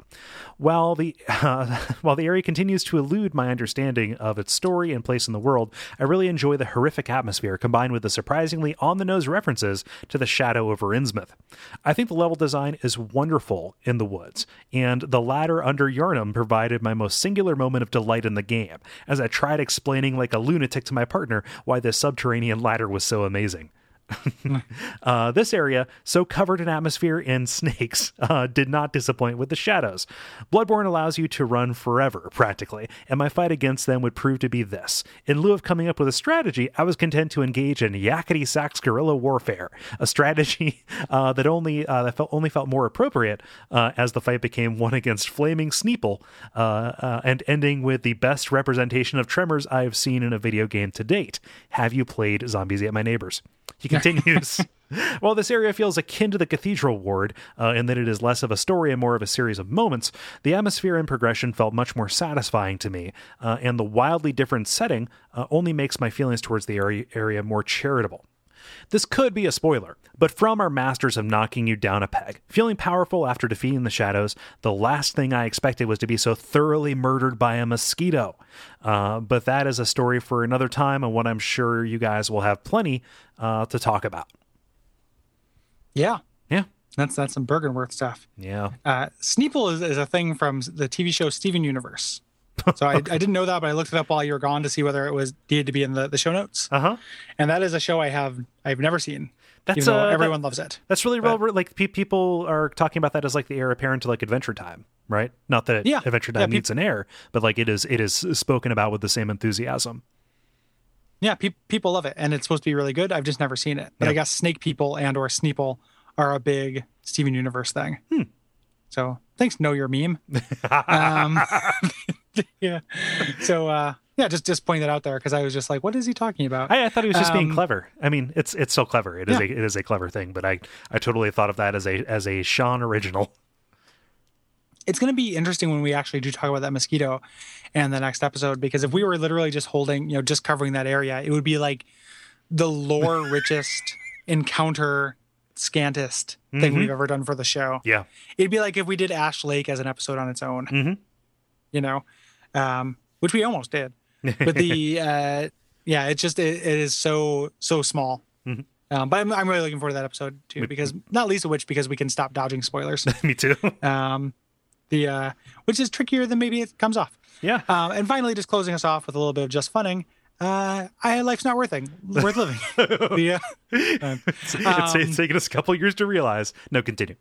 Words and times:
While 0.58 0.96
the, 0.96 1.16
uh, 1.28 1.80
while 2.02 2.16
the 2.16 2.26
area 2.26 2.44
continues 2.44 2.84
to 2.86 2.98
elude 2.98 3.34
my 3.34 3.50
understanding 3.50 4.14
of 4.16 4.38
its 4.38 4.54
story 4.54 4.94
and 4.94 5.04
place 5.04 5.28
in 5.28 5.34
the 5.34 5.40
world, 5.40 5.74
I 6.00 6.04
really 6.04 6.28
enjoy 6.28 6.58
the 6.58 6.66
horrific 6.66 7.10
atmosphere 7.10 7.58
combined 7.58 7.92
with 7.92 8.04
the 8.04 8.10
surprisingly 8.10 8.76
on 8.80 8.98
the 8.98 9.06
nose 9.06 9.28
references 9.28 9.84
to 10.10 10.18
the 10.18 10.28
shadow 10.28 10.70
over 10.70 10.88
Innsmouth. 10.88 11.30
I 11.84 11.94
think 11.94 12.08
the 12.08 12.16
level 12.16 12.36
design 12.36 12.78
is 12.84 12.98
wonderful 12.98 13.76
in 13.84 13.98
the 13.98 14.06
woods, 14.06 14.46
and 14.72 15.02
the 15.02 15.22
ladder 15.22 15.64
under 15.64 15.90
Yharnam 15.90 16.34
provided 16.34 16.84
my 16.84 16.94
most 16.94 17.18
singular 17.20 17.56
moment 17.56 17.82
of 17.82 17.92
delight 17.92 18.26
in 18.26 18.36
the 18.36 18.44
game, 18.44 18.78
as 19.08 19.20
I 19.20 19.28
tried 19.28 19.60
explaining 19.60 20.18
like 20.18 20.34
a 20.34 20.40
lunatic 20.40 20.84
to 20.86 20.94
my 20.94 21.06
partner 21.06 21.44
why 21.66 21.80
this 21.80 21.98
subterranean 21.98 22.60
ladder 22.60 22.88
was 22.88 23.04
so 23.04 23.24
amazing. 23.24 23.72
uh, 25.04 25.32
this 25.32 25.54
area, 25.54 25.88
so 26.04 26.26
covered 26.26 26.62
in 26.62 26.70
atmosphere 26.70 27.24
and 27.26 27.50
snakes, 27.56 28.14
uh, 28.20 28.48
did 28.48 28.70
not 28.70 28.94
disappoint 28.94 29.38
with 29.38 29.50
the 29.50 29.56
shadows. 29.56 30.06
Bloodborne 30.52 30.86
allows 30.86 31.18
you 31.18 31.28
to 31.28 31.46
run 31.46 31.74
forever, 31.74 32.30
practically, 32.32 32.88
and 33.10 33.18
my 33.18 33.30
fight 33.30 33.52
against 33.52 33.86
them 33.86 34.02
would 34.02 34.16
prove 34.16 34.40
to 34.40 34.50
be 34.50 34.64
this. 34.64 35.04
In 35.26 35.40
lieu 35.40 35.54
of 35.54 35.64
coming 35.64 35.88
up 35.88 36.00
with 36.00 36.08
a 36.08 36.14
strategy, 36.14 36.70
I 36.78 36.84
was 36.84 36.96
content 36.96 37.32
to 37.32 37.42
engage 37.42 37.82
in 37.82 37.94
yakety 37.94 38.48
sax 38.48 38.80
guerrilla 38.80 39.16
warfare, 39.16 39.72
a 40.00 40.08
strategy 40.08 40.84
uh, 41.10 41.34
that 41.34 41.48
only 41.48 41.86
uh, 41.86 42.04
that 42.04 42.16
felt 42.16 42.30
only 42.32 42.50
felt 42.50 42.68
more 42.68 42.86
appropriate 42.86 43.42
uh, 43.72 43.92
as 43.98 44.12
the 44.12 44.22
fight 44.22 44.42
became 44.42 44.78
one 44.78 44.94
against 44.94 45.30
flaming 45.30 45.72
Sneaple, 45.72 46.22
uh, 46.54 47.22
and 47.24 47.44
ending 47.48 47.82
with 47.82 48.04
the 48.04 48.14
best 48.14 48.52
representation 48.52 49.20
of 49.20 49.28
tremors 49.28 49.66
I 49.68 49.84
have 49.84 49.96
seen 49.96 50.24
in 50.24 50.34
a 50.34 50.40
video 50.40 50.68
game 50.68 50.92
to 50.92 51.04
date. 51.04 51.40
Have 51.70 51.94
you 51.94 52.06
played 52.06 52.48
Zombies 52.48 52.84
Ate 52.84 52.94
My 52.94 53.02
Neighbors? 53.02 53.42
He 53.78 53.90
continues. 53.90 54.62
While 55.20 55.36
this 55.36 55.50
area 55.50 55.74
feels 55.74 55.98
akin 55.98 56.32
to 56.32 56.38
the 56.38 56.46
Cathedral 56.46 57.00
Ward, 57.00 57.34
uh, 57.60 57.74
in 57.74 57.88
that 57.88 57.98
it 57.98 58.08
is 58.08 58.22
less 58.22 58.44
of 58.44 58.52
a 58.52 58.58
story 58.58 58.92
and 58.92 59.00
more 59.00 59.16
of 59.16 59.22
a 59.22 59.28
series 59.28 59.60
of 59.60 59.72
moments, 59.72 60.12
the 60.44 60.54
atmosphere 60.54 60.96
and 60.96 61.08
progression 61.08 61.54
felt 61.54 61.74
much 61.74 61.96
more 61.96 62.08
satisfying 62.08 62.78
to 62.80 62.90
me, 62.90 63.12
uh, 63.42 63.58
and 63.62 63.80
the 63.80 63.84
wildly 63.84 64.32
different 64.32 64.68
setting 64.68 65.10
uh, 65.34 65.46
only 65.50 65.74
makes 65.74 66.00
my 66.00 66.10
feelings 66.10 66.42
towards 66.42 66.68
the 66.68 66.78
area, 66.78 67.06
area 67.16 67.42
more 67.42 67.64
charitable. 67.64 68.26
This 68.90 69.06
could 69.06 69.34
be 69.34 69.46
a 69.46 69.52
spoiler, 69.52 69.98
but 70.18 70.32
from 70.32 70.60
our 70.62 70.70
masters 70.70 71.18
of 71.18 71.26
knocking 71.26 71.68
you 71.68 71.76
down 71.76 72.04
a 72.04 72.08
peg, 72.08 72.42
feeling 72.48 72.76
powerful 72.76 73.28
after 73.28 73.48
defeating 73.48 73.84
the 73.84 73.90
shadows, 73.90 74.36
the 74.62 74.72
last 74.74 75.16
thing 75.16 75.34
I 75.34 75.46
expected 75.46 75.86
was 75.86 76.00
to 76.00 76.08
be 76.08 76.18
so 76.18 76.36
thoroughly 76.36 76.96
murdered 76.96 77.38
by 77.40 77.56
a 77.56 77.66
mosquito. 77.66 78.36
Uh, 78.82 79.20
but 79.20 79.46
that 79.46 79.68
is 79.68 79.80
a 79.80 79.86
story 79.86 80.20
for 80.20 80.44
another 80.44 80.68
time, 80.70 81.04
and 81.04 81.14
one 81.14 81.28
I'm 81.28 81.40
sure 81.40 81.84
you 81.86 81.98
guys 82.00 82.30
will 82.32 82.42
have 82.42 82.64
plenty 82.64 83.04
uh, 83.40 83.66
to 83.68 83.80
talk 83.80 84.06
about. 84.06 84.28
Yeah, 85.94 86.20
Yeah. 86.50 86.64
that's 86.98 87.16
that's 87.16 87.34
some 87.34 87.46
Byrgenwerth 87.48 87.92
stuff. 87.94 88.28
Yeah. 88.38 88.72
Uh, 88.84 89.08
Sneaple 89.22 89.72
is, 89.74 89.82
is 89.82 89.98
a 89.98 90.06
thing 90.06 90.36
from 90.36 90.62
the 90.62 90.90
TV 90.90 91.14
show 91.14 91.30
Steven 91.30 91.64
Universe. 91.64 92.22
So 92.76 92.88
I, 92.88 92.96
I 92.96 93.00
didn't 93.02 93.34
know 93.34 93.46
that, 93.46 93.60
but 93.62 93.68
I 93.70 93.74
looked 93.74 93.92
it 93.94 93.98
up 93.98 94.10
while 94.10 94.24
you 94.24 94.34
were 94.34 94.40
gone 94.40 94.64
to 94.64 94.70
see 94.70 94.82
whether 94.82 95.06
it 95.08 95.14
was 95.14 95.34
needed 95.52 95.66
to 95.68 95.72
be 95.72 95.84
in 95.84 95.92
the, 95.94 96.08
the 96.08 96.18
show 96.18 96.32
notes. 96.32 96.68
Uh 96.72 96.80
huh. 96.80 96.98
And 97.38 97.50
that 97.50 97.62
is 97.62 97.74
a 97.74 97.80
show 97.80 98.00
I 98.02 98.10
have 98.10 98.40
I've 98.64 98.80
never 98.80 98.98
seen. 99.00 99.30
That's, 99.66 99.88
uh, 99.88 99.96
that- 100.06 100.14
everyone 100.14 100.42
loves 100.42 100.58
it. 100.60 100.80
That's 100.88 101.06
really 101.06 101.20
well. 101.20 101.38
Like 101.54 101.76
pe- 101.76 101.88
people 101.88 102.46
are 102.48 102.70
talking 102.70 103.00
about 103.00 103.14
that 103.14 103.26
as 103.26 103.36
like 103.36 103.48
the 103.48 103.56
heir 103.60 103.72
apparent 103.72 104.04
to 104.04 104.08
like 104.10 104.22
Adventure 104.22 104.54
Time, 104.54 104.86
right? 105.10 105.32
Not 105.50 105.66
that 105.66 105.86
Yeah. 105.86 106.02
Adventure 106.06 106.32
Time 106.32 106.44
peop- 106.50 106.54
needs 106.54 106.70
an 106.70 106.80
heir, 106.80 107.08
but 107.32 107.44
like 107.44 107.58
it 107.60 107.68
is 107.70 107.86
it 107.86 108.00
is 108.00 108.14
spoken 108.34 108.72
about 108.72 108.92
with 108.92 109.02
the 109.02 109.10
same 109.10 109.30
enthusiasm. 109.30 110.04
Yeah, 111.22 111.36
pe- 111.36 111.56
people 111.68 111.94
love 111.94 112.06
it, 112.06 112.14
and 112.18 112.34
it's 112.34 112.46
supposed 112.46 112.64
to 112.64 112.70
be 112.70 112.76
really 112.76 112.94
good. 112.94 113.12
I've 113.12 113.24
just 113.24 113.40
never 113.40 113.56
seen 113.56 113.80
it, 113.80 113.92
but 114.00 114.06
Yeah. 114.06 114.12
I 114.12 114.14
guess 114.14 114.30
Snake 114.30 114.60
People 114.60 114.96
and 114.98 115.18
or 115.18 115.28
Sneaple 115.30 115.78
are 116.18 116.34
a 116.36 116.40
big 116.40 116.84
Steven 117.04 117.34
Universe 117.34 117.72
thing. 117.72 117.98
Hmm. 118.12 118.24
So 118.90 119.18
thanks, 119.38 119.60
know 119.60 119.72
your 119.74 119.88
meme. 119.88 120.20
um, 120.70 121.40
yeah. 122.62 122.80
So 123.42 123.68
uh, 123.68 123.94
yeah, 124.18 124.28
just 124.28 124.46
just 124.46 124.66
pointing 124.66 124.82
that 124.82 124.90
out 124.90 125.04
there 125.04 125.18
because 125.18 125.34
I 125.34 125.44
was 125.44 125.54
just 125.54 125.70
like, 125.70 125.84
what 125.84 125.96
is 125.96 126.06
he 126.06 126.14
talking 126.14 126.46
about? 126.46 126.72
I, 126.72 126.86
I 126.86 126.90
thought 126.90 127.04
he 127.04 127.08
was 127.10 127.18
just 127.18 127.34
being 127.34 127.50
Um, 127.50 127.54
clever. 127.56 127.90
I 128.02 128.10
mean, 128.10 128.32
it's 128.36 128.54
it's 128.54 128.74
so 128.74 128.86
clever. 128.86 129.20
It 129.20 129.30
is 129.30 129.40
Yeah. 129.40 129.46
a 129.46 129.50
it 129.50 129.58
is 129.60 129.76
a 129.76 129.84
clever 129.84 130.10
thing, 130.10 130.32
but 130.34 130.46
I 130.46 130.60
I 130.92 131.00
totally 131.00 131.32
thought 131.32 131.50
of 131.50 131.56
that 131.58 131.76
as 131.76 131.86
a 131.86 132.04
as 132.06 132.28
a 132.28 132.42
Sean 132.44 132.82
original. 132.82 133.32
it's 134.88 135.00
going 135.00 135.12
to 135.12 135.16
be 135.16 135.36
interesting 135.36 135.72
when 135.72 135.82
we 135.82 135.94
actually 135.94 136.20
do 136.20 136.32
talk 136.32 136.50
about 136.50 136.62
that 136.62 136.72
mosquito 136.72 137.22
and 137.74 137.92
the 137.92 138.00
next 138.00 138.24
episode 138.24 138.62
because 138.62 138.84
if 138.84 138.94
we 138.94 139.04
were 139.04 139.18
literally 139.18 139.50
just 139.50 139.68
holding 139.68 140.10
you 140.10 140.16
know 140.18 140.22
just 140.22 140.44
covering 140.44 140.74
that 140.74 140.86
area 140.86 141.22
it 141.24 141.32
would 141.32 141.44
be 141.44 141.58
like 141.58 141.86
the 142.52 142.70
lore 142.70 143.22
richest 143.32 143.82
encounter 144.28 145.16
scantest 145.56 146.38
thing 146.52 146.74
Mhm. 146.74 146.78
we've 146.78 146.90
ever 146.92 147.08
done 147.08 147.24
for 147.24 147.34
the 147.34 147.44
show 147.44 147.80
Yeah. 147.84 148.04
it'd 148.38 148.52
be 148.52 148.60
like 148.60 148.78
if 148.78 148.86
we 148.86 148.96
did 148.96 149.10
ash 149.10 149.44
lake 149.44 149.70
as 149.70 149.80
an 149.80 149.88
episode 149.88 150.20
on 150.20 150.30
its 150.30 150.44
own 150.44 150.68
Mhm. 150.68 150.98
you 151.72 151.82
know 151.82 152.04
um 152.56 152.98
which 153.20 153.34
we 153.34 153.44
almost 153.44 153.70
did 153.72 153.94
but 154.24 154.56
the 154.56 155.00
uh 155.10 155.50
yeah 155.86 156.08
it's 156.08 156.22
just 156.22 156.40
it, 156.40 156.56
it 156.66 156.80
is 156.80 156.96
so 156.96 157.52
so 157.60 157.82
small 157.82 158.24
Mhm. 158.48 158.64
um, 158.92 159.10
but 159.10 159.20
I'm, 159.22 159.34
I'm 159.34 159.50
really 159.50 159.62
looking 159.62 159.80
forward 159.80 159.92
to 159.92 159.96
that 159.96 160.06
episode 160.06 160.40
too 160.50 160.68
because 160.68 160.94
not 161.12 161.28
least 161.28 161.46
of 161.46 161.52
which 161.52 161.66
because 161.68 161.90
we 161.90 161.96
can 161.96 162.10
stop 162.10 162.32
dodging 162.34 162.62
spoilers 162.62 163.06
Me 163.24 163.34
too. 163.34 163.56
um, 163.82 164.34
the 164.90 165.08
uh, 165.08 165.32
which 165.66 165.80
is 165.80 165.90
trickier 165.90 166.28
than 166.28 166.38
maybe 166.38 166.62
it 166.62 166.78
comes 166.78 166.96
off. 166.96 167.18
yeah. 167.42 167.62
Um, 167.68 167.92
and 167.92 168.08
finally, 168.08 168.36
just 168.36 168.48
closing 168.48 168.76
us 168.76 168.86
off 168.86 169.08
with 169.08 169.16
a 169.16 169.18
little 169.20 169.34
bit 169.34 169.44
of 169.44 169.50
just 169.50 169.72
funning. 169.72 170.06
Uh, 170.40 170.90
I 171.02 171.22
life's 171.22 171.46
not 171.46 171.56
worth 171.56 171.72
it, 171.72 171.86
worth 172.06 172.36
living. 172.36 172.58
yeah, 173.18 173.40
uh, 173.72 174.18
it's, 174.28 174.56
it's, 174.56 174.96
it's 174.96 175.18
taken 175.18 175.38
us 175.38 175.48
a 175.48 175.50
couple 175.50 175.74
years 175.76 175.96
to 175.96 176.06
realize. 176.06 176.54
No, 176.72 176.82
continue. 176.82 177.16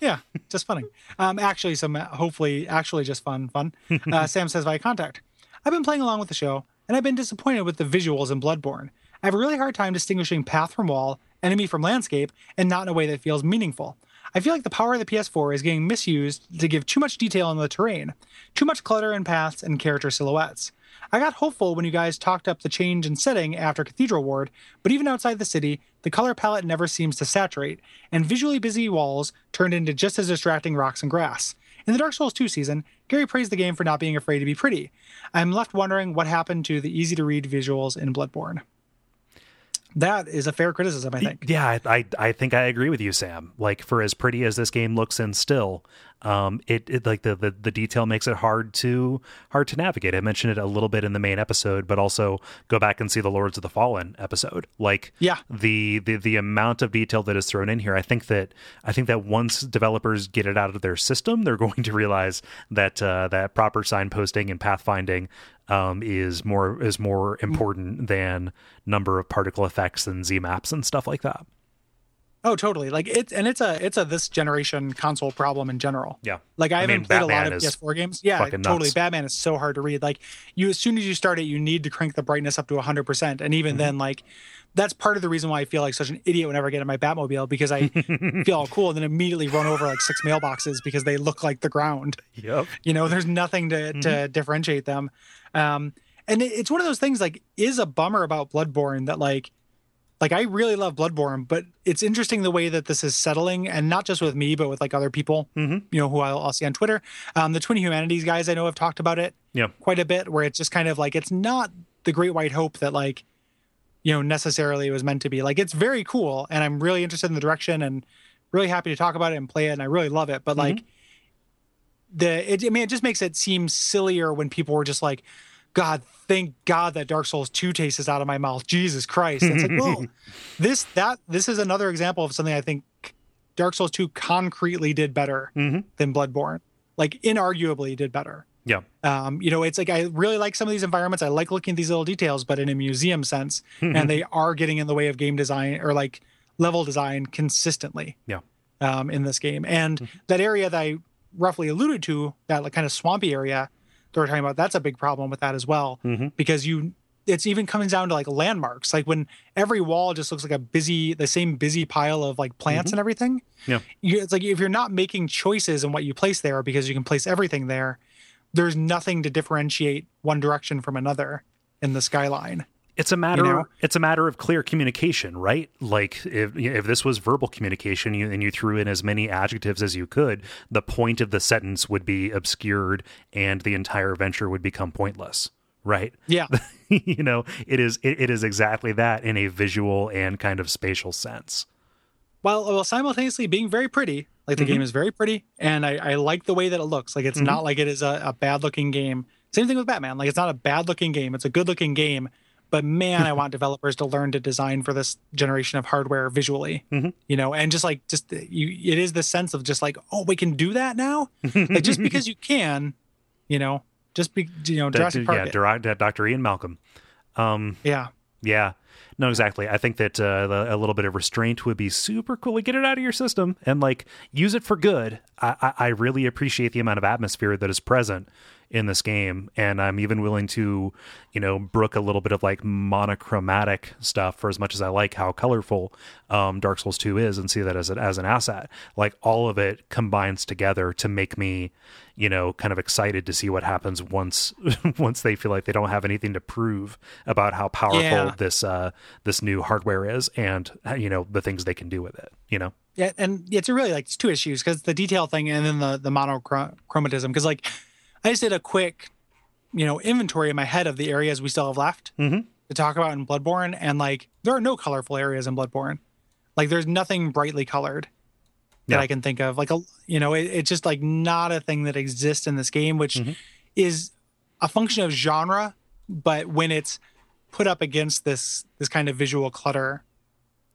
yeah, 0.00 0.18
just 0.48 0.66
funning. 0.66 0.88
Um, 1.18 1.40
actually, 1.40 1.74
some 1.74 1.96
hopefully 1.96 2.68
actually 2.68 3.02
just 3.02 3.24
fun, 3.24 3.48
fun. 3.48 3.74
Uh, 4.12 4.26
Sam 4.28 4.48
says 4.48 4.64
via 4.64 4.78
contact. 4.78 5.22
I've 5.64 5.72
been 5.72 5.82
playing 5.82 6.02
along 6.02 6.20
with 6.20 6.28
the 6.28 6.34
show, 6.34 6.64
and 6.86 6.96
I've 6.96 7.02
been 7.02 7.16
disappointed 7.16 7.62
with 7.62 7.78
the 7.78 7.84
visuals 7.84 8.30
in 8.30 8.40
Bloodborne. 8.40 8.90
I 9.22 9.26
have 9.26 9.34
a 9.34 9.38
really 9.38 9.56
hard 9.56 9.74
time 9.74 9.92
distinguishing 9.92 10.44
path 10.44 10.72
from 10.72 10.86
wall, 10.86 11.20
enemy 11.42 11.66
from 11.66 11.82
landscape, 11.82 12.32
and 12.56 12.68
not 12.68 12.82
in 12.82 12.88
a 12.88 12.92
way 12.92 13.06
that 13.06 13.22
feels 13.22 13.42
meaningful. 13.42 13.96
I 14.34 14.40
feel 14.40 14.52
like 14.52 14.62
the 14.62 14.70
power 14.70 14.94
of 14.94 15.00
the 15.00 15.06
PS4 15.06 15.54
is 15.54 15.62
getting 15.62 15.86
misused 15.86 16.46
to 16.60 16.68
give 16.68 16.86
too 16.86 17.00
much 17.00 17.18
detail 17.18 17.48
on 17.48 17.58
the 17.58 17.68
terrain, 17.68 18.14
too 18.54 18.64
much 18.64 18.82
clutter 18.82 19.12
in 19.12 19.24
paths 19.24 19.62
and 19.62 19.78
character 19.78 20.10
silhouettes. 20.10 20.72
I 21.14 21.18
got 21.18 21.34
hopeful 21.34 21.74
when 21.74 21.84
you 21.84 21.90
guys 21.90 22.16
talked 22.16 22.48
up 22.48 22.62
the 22.62 22.70
change 22.70 23.04
in 23.04 23.16
setting 23.16 23.54
after 23.54 23.84
Cathedral 23.84 24.24
Ward, 24.24 24.50
but 24.82 24.92
even 24.92 25.06
outside 25.06 25.38
the 25.38 25.44
city, 25.44 25.80
the 26.02 26.10
color 26.10 26.34
palette 26.34 26.64
never 26.64 26.86
seems 26.86 27.16
to 27.16 27.26
saturate, 27.26 27.80
and 28.10 28.24
visually 28.24 28.58
busy 28.58 28.88
walls 28.88 29.32
turned 29.52 29.74
into 29.74 29.92
just 29.92 30.18
as 30.18 30.28
distracting 30.28 30.74
rocks 30.74 31.02
and 31.02 31.10
grass. 31.10 31.54
In 31.86 31.92
the 31.92 31.98
Dark 31.98 32.14
Souls 32.14 32.32
2 32.32 32.48
season, 32.48 32.84
Gary 33.08 33.26
praised 33.26 33.52
the 33.52 33.56
game 33.56 33.74
for 33.74 33.84
not 33.84 34.00
being 34.00 34.16
afraid 34.16 34.38
to 34.38 34.44
be 34.46 34.54
pretty. 34.54 34.90
I'm 35.34 35.52
left 35.52 35.74
wondering 35.74 36.14
what 36.14 36.26
happened 36.26 36.64
to 36.66 36.80
the 36.80 36.96
easy 36.96 37.14
to 37.16 37.24
read 37.24 37.44
visuals 37.44 37.96
in 37.96 38.14
Bloodborne. 38.14 38.62
that 39.94 40.28
is 40.28 40.46
a 40.46 40.52
fair 40.52 40.72
criticism, 40.72 41.14
I 41.14 41.20
think. 41.20 41.44
Yeah, 41.46 41.78
I, 41.84 42.06
I, 42.18 42.32
think 42.32 42.54
I 42.54 42.62
agree 42.62 42.88
with 42.88 43.00
you, 43.02 43.12
Sam. 43.12 43.52
Like 43.58 43.82
for 43.82 44.00
as 44.00 44.14
pretty 44.14 44.44
as 44.44 44.56
this 44.56 44.70
game 44.70 44.96
looks 44.96 45.20
and 45.20 45.36
still, 45.36 45.84
um, 46.22 46.60
it, 46.66 46.88
it 46.88 47.04
like 47.06 47.22
the, 47.22 47.34
the 47.36 47.50
the 47.50 47.70
detail 47.70 48.06
makes 48.06 48.26
it 48.26 48.36
hard 48.36 48.72
to 48.74 49.20
hard 49.50 49.68
to 49.68 49.76
navigate. 49.76 50.14
I 50.14 50.20
mentioned 50.20 50.52
it 50.52 50.58
a 50.58 50.66
little 50.66 50.88
bit 50.88 51.04
in 51.04 51.12
the 51.12 51.18
main 51.18 51.38
episode, 51.38 51.86
but 51.86 51.98
also 51.98 52.40
go 52.68 52.78
back 52.78 53.00
and 53.00 53.10
see 53.10 53.20
the 53.20 53.30
Lords 53.30 53.58
of 53.58 53.62
the 53.62 53.68
Fallen 53.68 54.14
episode. 54.18 54.66
Like 54.78 55.12
Yeah. 55.18 55.38
the 55.50 55.98
the 55.98 56.16
the 56.16 56.36
amount 56.36 56.80
of 56.82 56.92
detail 56.92 57.22
that 57.24 57.36
is 57.36 57.46
thrown 57.46 57.68
in 57.68 57.80
here. 57.80 57.96
I 57.96 58.02
think 58.02 58.26
that 58.26 58.54
I 58.84 58.92
think 58.92 59.06
that 59.08 59.24
once 59.24 59.60
developers 59.62 60.28
get 60.28 60.46
it 60.46 60.56
out 60.56 60.74
of 60.74 60.80
their 60.82 60.96
system, 60.96 61.42
they're 61.42 61.56
going 61.66 61.82
to 61.82 61.92
realize 61.92 62.40
that 62.70 63.02
uh, 63.02 63.28
that 63.28 63.54
proper 63.54 63.82
signposting 63.82 64.50
and 64.50 64.60
pathfinding 64.60 65.28
um, 65.68 66.02
is 66.02 66.44
more 66.44 66.82
is 66.82 66.98
more 66.98 67.38
important 67.42 68.06
than 68.08 68.52
number 68.86 69.18
of 69.18 69.28
particle 69.28 69.64
effects 69.64 70.06
and 70.06 70.24
Z 70.24 70.38
maps 70.40 70.72
and 70.72 70.84
stuff 70.84 71.06
like 71.06 71.22
that. 71.22 71.46
Oh, 72.44 72.56
totally. 72.56 72.90
Like 72.90 73.06
it's 73.06 73.32
and 73.32 73.46
it's 73.46 73.60
a 73.60 73.84
it's 73.84 73.96
a 73.96 74.04
this 74.04 74.28
generation 74.28 74.92
console 74.94 75.30
problem 75.30 75.70
in 75.70 75.78
general. 75.78 76.18
Yeah. 76.22 76.38
Like 76.56 76.72
I, 76.72 76.78
I 76.78 76.80
haven't 76.80 76.96
mean, 77.02 77.04
played 77.04 77.22
a 77.22 77.26
lot 77.26 77.46
of 77.52 77.62
PS4 77.62 77.94
games. 77.94 78.20
Yeah, 78.24 78.38
totally. 78.48 78.78
nuts. 78.78 78.94
Batman 78.94 79.24
is 79.24 79.32
so 79.32 79.58
hard 79.58 79.76
to 79.76 79.80
read. 79.80 80.02
Like 80.02 80.18
you, 80.56 80.68
as 80.68 80.76
soon 80.78 80.98
as 80.98 81.06
you 81.06 81.14
start 81.14 81.38
it, 81.38 81.42
you 81.44 81.60
need 81.60 81.84
to 81.84 81.90
crank 81.90 82.14
the 82.14 82.22
brightness 82.22 82.58
up 82.58 82.66
to 82.68 82.74
100, 82.74 83.04
percent 83.04 83.40
and 83.40 83.52
Mm-hmm. 83.52 83.58
even 83.58 83.76
then, 83.76 83.96
like 83.98 84.24
that's 84.74 84.92
part 84.92 85.16
of 85.16 85.22
the 85.22 85.28
reason 85.28 85.50
why 85.50 85.60
I 85.60 85.64
feel 85.66 85.82
like 85.82 85.94
such 85.94 86.08
an 86.10 86.20
idiot 86.24 86.48
whenever 86.48 86.66
I 86.66 86.70
get 86.70 86.80
in 86.80 86.86
my 86.86 86.96
Batmobile 86.96 87.48
because 87.48 87.70
I 87.70 87.88
feel 88.44 88.54
all 88.56 88.66
cool 88.66 88.88
and 88.88 88.96
then 88.96 89.04
immediately 89.04 89.46
run 89.46 89.66
over 89.66 89.84
like 89.86 90.00
six 90.00 90.22
mailboxes 90.22 90.78
because 90.82 91.04
they 91.04 91.18
look 91.18 91.42
like 91.44 91.60
the 91.60 91.68
ground. 91.68 92.16
Yep. 92.34 92.66
You 92.82 92.92
know, 92.94 93.06
there's 93.06 93.26
nothing 93.26 93.68
to 93.68 93.76
Mm-hmm. 93.76 94.00
to 94.00 94.28
differentiate 94.28 94.84
them. 94.86 95.10
Um, 95.54 95.92
and 96.26 96.40
it, 96.42 96.46
it's 96.46 96.70
one 96.70 96.80
of 96.80 96.86
those 96.86 96.98
things 96.98 97.20
like 97.20 97.42
is 97.56 97.78
a 97.78 97.86
bummer 97.86 98.22
about 98.24 98.50
Bloodborne 98.50 99.06
that 99.06 99.18
like 99.18 99.50
like 100.22 100.32
I 100.32 100.42
really 100.42 100.76
love 100.76 100.94
Bloodborne, 100.94 101.46
but 101.48 101.64
it's 101.84 102.02
interesting 102.02 102.42
the 102.42 102.50
way 102.50 102.68
that 102.70 102.86
this 102.86 103.02
is 103.04 103.14
settling, 103.14 103.66
and 103.68 103.88
not 103.90 104.06
just 104.06 104.22
with 104.22 104.34
me, 104.36 104.54
but 104.54 104.68
with 104.70 104.80
like 104.80 104.94
other 104.94 105.10
people, 105.10 105.48
Mhm. 105.56 105.82
you 105.90 105.98
know, 106.00 106.08
who 106.08 106.20
I'll, 106.20 106.38
I'll 106.38 106.52
see 106.52 106.64
on 106.64 106.72
Twitter. 106.72 107.02
Um, 107.36 107.52
the 107.52 107.60
Twin 107.60 107.76
Humanities 107.76 108.22
guys 108.24 108.48
I 108.48 108.54
know 108.54 108.64
have 108.66 108.76
talked 108.76 109.00
about 109.00 109.18
it 109.18 109.34
Yeah. 109.52 109.66
quite 109.80 109.98
a 109.98 110.04
bit, 110.04 110.28
where 110.30 110.44
it's 110.44 110.56
just 110.56 110.70
kind 110.70 110.86
of 110.88 110.96
like 110.96 111.14
it's 111.16 111.30
not 111.32 111.70
the 112.04 112.12
Great 112.12 112.32
White 112.32 112.52
Hope 112.52 112.78
that 112.78 112.92
like 112.92 113.24
you 114.04 114.12
know 114.12 114.22
necessarily 114.22 114.86
it 114.86 114.92
was 114.92 115.04
meant 115.04 115.22
to 115.22 115.28
be. 115.28 115.42
Like 115.42 115.58
it's 115.58 115.72
very 115.72 116.04
cool, 116.04 116.46
and 116.50 116.62
I'm 116.64 116.80
really 116.82 117.02
interested 117.02 117.26
in 117.26 117.34
the 117.34 117.40
direction, 117.40 117.82
and 117.82 118.06
really 118.52 118.68
happy 118.68 118.90
to 118.90 118.96
talk 118.96 119.14
about 119.16 119.32
it 119.32 119.36
and 119.36 119.48
play 119.48 119.66
it, 119.68 119.72
and 119.72 119.82
I 119.82 119.86
really 119.86 120.08
love 120.08 120.30
it. 120.30 120.42
But 120.44 120.56
like 120.56 120.84
the, 122.14 122.52
it, 122.52 122.64
I 122.64 122.68
mean, 122.70 122.82
it 122.84 122.90
just 122.90 123.02
makes 123.02 123.22
it 123.22 123.36
seem 123.36 123.68
sillier 123.68 124.32
when 124.32 124.48
people 124.50 124.74
were 124.74 124.84
just 124.84 125.02
like. 125.02 125.22
God, 125.74 126.02
thank 126.28 126.54
God 126.64 126.94
that 126.94 127.06
Dark 127.06 127.26
Souls 127.26 127.48
2 127.50 127.72
taste 127.72 127.98
is 127.98 128.08
out 128.08 128.20
of 128.20 128.26
my 128.26 128.38
mouth. 128.38 128.66
Jesus 128.66 129.06
Christ. 129.06 129.44
It's 129.44 129.62
like, 129.62 129.80
well, 129.80 130.06
this 130.58 130.84
that 130.94 131.18
this 131.28 131.48
is 131.48 131.58
another 131.58 131.88
example 131.90 132.24
of 132.24 132.32
something 132.32 132.54
I 132.54 132.60
think 132.60 132.84
Dark 133.56 133.74
Souls 133.74 133.90
2 133.90 134.08
concretely 134.10 134.92
did 134.92 135.14
better 135.14 135.50
Mhm. 135.56 135.84
than 135.96 136.12
Bloodborne. 136.12 136.60
Like 136.96 137.20
inarguably 137.22 137.96
did 137.96 138.12
better. 138.12 138.46
Yeah. 138.64 138.82
Um, 139.02 139.42
you 139.42 139.50
know, 139.50 139.62
it's 139.64 139.76
like 139.78 139.90
I 139.90 140.02
really 140.02 140.36
like 140.38 140.54
some 140.54 140.68
of 140.68 140.72
these 140.72 140.82
environments. 140.84 141.22
I 141.22 141.28
like 141.28 141.50
looking 141.50 141.72
at 141.72 141.76
these 141.76 141.88
little 141.90 142.04
details, 142.04 142.44
but 142.44 142.58
in 142.58 142.68
a 142.68 142.74
museum 142.74 143.24
sense, 143.24 143.62
and 143.80 144.08
they 144.08 144.22
are 144.30 144.54
getting 144.54 144.78
in 144.78 144.86
the 144.86 144.94
way 144.94 145.08
of 145.08 145.16
game 145.16 145.34
design 145.36 145.80
or 145.80 145.92
like 145.92 146.20
level 146.58 146.84
design 146.84 147.26
consistently 147.26 148.16
Yeah. 148.26 148.40
um, 148.80 149.10
in 149.10 149.22
this 149.24 149.38
game. 149.38 149.64
And 149.66 150.06
that 150.28 150.40
area 150.40 150.70
that 150.70 150.78
I 150.78 150.96
roughly 151.36 151.66
alluded 151.68 152.02
to, 152.04 152.34
that 152.46 152.62
like 152.62 152.72
kind 152.72 152.84
of 152.84 152.92
swampy 152.92 153.32
area 153.32 153.68
that 154.12 154.20
we're 154.20 154.26
talking 154.26 154.40
about, 154.40 154.56
that's 154.56 154.74
a 154.74 154.80
big 154.80 154.98
problem 154.98 155.30
with 155.30 155.40
that 155.40 155.54
as 155.54 155.66
well. 155.66 156.00
Mm-hmm. 156.04 156.28
Because 156.36 156.66
you 156.66 156.92
it's 157.26 157.46
even 157.46 157.66
coming 157.66 157.88
down 157.88 158.08
to 158.08 158.14
like 158.14 158.26
landmarks. 158.26 158.92
Like 158.92 159.06
when 159.06 159.28
every 159.56 159.80
wall 159.80 160.14
just 160.14 160.32
looks 160.32 160.42
like 160.42 160.52
a 160.52 160.58
busy 160.58 161.14
the 161.14 161.26
same 161.26 161.56
busy 161.56 161.84
pile 161.84 162.24
of 162.24 162.38
like 162.38 162.56
plants 162.58 162.88
mm-hmm. 162.88 162.94
and 162.94 163.00
everything. 163.00 163.42
Yeah. 163.66 163.80
You, 164.00 164.20
it's 164.20 164.32
like 164.32 164.42
if 164.42 164.58
you're 164.58 164.68
not 164.68 164.90
making 164.90 165.28
choices 165.28 165.84
in 165.84 165.92
what 165.92 166.04
you 166.04 166.14
place 166.14 166.40
there 166.40 166.62
because 166.62 166.88
you 166.88 166.94
can 166.94 167.04
place 167.04 167.26
everything 167.26 167.68
there, 167.68 167.98
there's 168.52 168.76
nothing 168.76 169.22
to 169.22 169.30
differentiate 169.30 170.06
one 170.22 170.40
direction 170.40 170.80
from 170.80 170.96
another 170.96 171.44
in 171.80 171.92
the 171.92 172.02
skyline. 172.02 172.66
It's 172.96 173.10
a 173.10 173.16
matter. 173.16 173.42
know? 173.42 173.64
It's 173.80 173.96
a 173.96 174.00
matter 174.00 174.28
of 174.28 174.36
clear 174.36 174.62
communication, 174.62 175.36
right? 175.36 175.70
Like 175.80 176.24
if 176.26 176.56
if 176.56 176.84
this 176.84 177.04
was 177.04 177.18
verbal 177.18 177.48
communication 177.48 178.12
you, 178.12 178.30
and 178.30 178.42
you 178.42 178.50
threw 178.50 178.76
in 178.76 178.86
as 178.86 179.02
many 179.02 179.30
adjectives 179.30 179.82
as 179.82 179.96
you 179.96 180.06
could, 180.06 180.42
the 180.70 180.82
point 180.82 181.20
of 181.20 181.30
the 181.30 181.40
sentence 181.40 181.88
would 181.88 182.04
be 182.04 182.30
obscured, 182.30 183.02
and 183.32 183.62
the 183.62 183.74
entire 183.74 184.14
venture 184.14 184.48
would 184.48 184.62
become 184.62 184.92
pointless, 184.92 185.50
right? 185.84 186.12
Yeah. 186.26 186.48
you 186.88 187.22
know, 187.22 187.44
it 187.66 187.80
is. 187.80 187.98
It, 188.02 188.20
it 188.20 188.30
is 188.30 188.44
exactly 188.44 188.92
that 188.92 189.24
in 189.24 189.38
a 189.38 189.46
visual 189.46 190.10
and 190.10 190.38
kind 190.38 190.60
of 190.60 190.70
spatial 190.70 191.12
sense. 191.12 191.64
while 192.42 192.64
while 192.64 192.84
simultaneously 192.84 193.46
being 193.46 193.68
very 193.68 193.88
pretty. 193.88 194.28
Like 194.46 194.56
the 194.56 194.64
mm-hmm. 194.64 194.72
game 194.72 194.82
is 194.82 194.90
very 194.90 195.12
pretty, 195.12 195.44
and 195.56 195.86
I, 195.86 195.96
I 195.96 196.14
like 196.16 196.44
the 196.44 196.54
way 196.54 196.68
that 196.68 196.80
it 196.80 196.84
looks. 196.84 197.14
Like 197.14 197.24
it's 197.24 197.38
mm-hmm. 197.38 197.46
not 197.46 197.62
like 197.62 197.78
it 197.78 197.86
is 197.86 198.02
a, 198.02 198.20
a 198.24 198.32
bad 198.32 198.64
looking 198.64 198.90
game. 198.90 199.24
Same 199.52 199.68
thing 199.68 199.76
with 199.76 199.86
Batman. 199.86 200.18
Like 200.18 200.28
it's 200.28 200.36
not 200.36 200.48
a 200.48 200.54
bad 200.54 200.88
looking 200.88 201.12
game. 201.12 201.34
It's 201.34 201.44
a 201.44 201.48
good 201.48 201.68
looking 201.68 201.94
game. 201.94 202.28
But 202.72 202.84
man, 202.84 203.22
I 203.22 203.32
want 203.40 203.52
developers 203.52 203.94
to 203.96 204.06
learn 204.06 204.32
to 204.32 204.40
design 204.40 204.82
for 204.82 204.92
this 204.92 205.16
generation 205.34 205.78
of 205.78 205.84
hardware 205.86 206.28
visually. 206.30 206.84
You 206.90 207.36
know, 207.36 207.54
and 207.54 207.70
just 207.70 207.84
like 207.84 208.04
just 208.08 208.32
you, 208.32 208.92
it 208.92 208.98
is 208.98 209.12
the 209.12 209.22
sense 209.22 209.54
of 209.54 209.62
just 209.62 209.80
like, 209.82 209.96
oh, 210.10 210.24
we 210.24 210.34
can 210.34 210.54
do 210.54 210.72
that 210.72 210.96
now. 210.96 211.28
like 211.54 211.84
just 211.84 212.02
because 212.02 212.26
you 212.26 212.34
can, 212.34 212.94
you 213.46 213.60
know, 213.60 213.82
just 214.14 214.34
be 214.34 214.48
you 214.64 214.78
know 214.78 214.90
Jurassic 214.90 215.24
Park. 215.26 215.46
yeah. 215.46 215.52
Dr- 215.52 215.98
Dr. 215.98 216.26
Ian 216.26 216.42
Malcolm. 216.42 216.78
Um, 217.36 217.76
yeah. 217.84 218.08
Yeah. 218.42 218.72
No, 219.18 219.28
exactly. 219.28 219.68
I 219.68 219.76
think 219.78 219.98
that 219.98 220.18
uh, 220.18 220.46
the- 220.48 220.74
a 220.74 220.76
little 220.76 220.94
bit 220.94 221.04
of 221.04 221.14
restraint 221.14 221.64
would 221.66 221.76
be 221.76 221.88
super 221.88 222.36
cool. 222.36 222.54
Like, 222.54 222.64
Get 222.64 222.74
it 222.74 222.84
out 222.84 222.98
of 222.98 223.02
your 223.04 223.12
system 223.12 223.56
and 223.64 223.78
like 223.80 224.06
use 224.32 224.54
it 224.54 224.64
for 224.64 224.76
good. 224.76 225.20
I, 225.38 225.54
I, 225.60 225.72
I 225.78 225.88
really 225.88 226.26
appreciate 226.26 226.72
the 226.72 226.80
amount 226.80 226.98
of 226.98 227.04
atmosphere 227.04 227.56
that 227.56 227.70
is 227.70 227.78
present 227.80 228.28
in 228.72 228.86
this 228.86 229.02
game, 229.02 229.50
and 229.56 229.80
I'm 229.80 230.00
even 230.00 230.20
willing 230.22 230.46
to, 230.48 230.92
you 231.32 231.40
know, 231.40 231.58
brook 231.58 231.94
a 231.94 232.00
little 232.00 232.20
bit 232.22 232.32
of 232.32 232.42
like 232.42 232.64
monochromatic 232.64 233.92
stuff 234.00 234.36
for 234.36 234.48
as 234.48 234.58
much 234.58 234.74
as 234.74 234.80
I 234.82 234.88
like 234.88 235.14
how 235.14 235.30
colorful 235.30 235.92
um, 236.30 236.58
Dark 236.58 236.78
Souls 236.78 236.96
Two 236.98 237.18
is, 237.18 237.36
and 237.38 237.50
see 237.50 237.60
that 237.60 237.76
as 237.76 237.90
an 237.90 237.98
as 237.98 238.18
an 238.18 238.24
asset. 238.24 238.70
Like 238.96 239.14
all 239.22 239.48
of 239.48 239.58
it 239.58 239.88
combines 239.90 240.44
together 240.46 240.92
to 240.94 241.08
make 241.08 241.36
me, 241.36 241.70
you 242.16 242.28
know, 242.30 242.54
kind 242.54 242.72
of 242.72 242.78
excited 242.78 243.26
to 243.26 243.32
see 243.34 243.50
what 243.50 243.62
happens 243.62 244.02
once 244.02 244.54
once 244.98 245.20
they 245.22 245.36
feel 245.36 245.50
like 245.50 245.64
they 245.66 245.72
don't 245.72 245.90
have 245.90 246.04
anything 246.04 246.32
to 246.32 246.40
prove 246.40 246.98
about 247.26 247.52
how 247.54 247.68
powerful 247.68 248.00
Yeah. 248.00 248.34
this 248.38 248.64
uh 248.64 248.90
this 249.24 249.42
new 249.42 249.60
hardware 249.62 250.08
is 250.08 250.28
and 250.36 250.70
uh, 250.88 250.94
you 250.94 251.10
know 251.10 251.26
the 251.30 251.42
things 251.42 251.64
they 251.64 251.74
can 251.74 251.88
do 251.90 252.00
with 252.02 252.14
it 252.18 252.32
you 252.48 252.58
know 252.58 252.72
Yeah, 252.94 253.12
and 253.18 253.46
it's 253.50 253.68
really 253.68 253.92
like 253.92 254.06
it's 254.06 254.16
two 254.16 254.30
issues 254.30 254.62
because 254.62 254.82
the 254.82 254.94
detail 254.94 255.26
thing 255.26 255.50
and 255.50 255.64
then 255.66 255.78
the 255.78 255.98
the 255.98 256.10
monochromatism. 256.10 257.28
Because 257.28 257.44
like 257.44 257.66
I 258.24 258.30
just 258.30 258.42
did 258.42 258.52
a 258.52 258.60
quick, 258.60 259.10
you 259.72 259.84
know, 259.86 260.00
inventory 260.00 260.50
in 260.50 260.56
my 260.56 260.64
head 260.64 260.86
of 260.86 260.96
the 260.96 261.10
areas 261.10 261.42
we 261.42 261.48
still 261.48 261.66
have 261.68 261.76
left 261.76 262.12
Mhm. 262.18 262.46
to 262.68 262.74
talk 262.74 262.96
about 262.96 263.12
in 263.12 263.26
Bloodborne, 263.26 263.76
and 263.80 263.98
like 263.98 264.28
there 264.42 264.54
are 264.54 264.60
no 264.60 264.76
colorful 264.76 265.16
areas 265.16 265.46
in 265.46 265.56
Bloodborne. 265.56 265.98
Like 266.56 266.68
there's 266.68 266.86
nothing 266.86 267.30
brightly 267.30 267.64
colored 267.64 268.08
that 268.88 268.96
Yeah. 268.96 269.00
I 269.00 269.06
can 269.06 269.22
think 269.22 269.40
of. 269.40 269.56
Like 269.58 269.70
a 269.70 269.80
you 270.06 270.20
know, 270.20 270.34
it, 270.34 270.42
it's 270.42 270.68
just 270.68 270.84
like 270.86 271.00
not 271.02 271.52
a 271.52 271.60
thing 271.60 271.84
that 271.84 271.96
exists 271.96 272.46
in 272.46 272.56
this 272.56 272.70
game, 272.70 272.98
which 272.98 273.20
is 273.76 274.10
a 274.60 274.68
function 274.68 275.02
of 275.04 275.10
genre, 275.10 275.74
but 276.08 276.46
when 276.46 276.70
it's 276.70 277.00
put 277.50 277.66
up 277.66 277.80
against 277.82 278.24
this 278.24 278.64
this 278.78 278.88
kind 278.88 279.08
of 279.08 279.16
visual 279.16 279.50
clutter, 279.50 280.04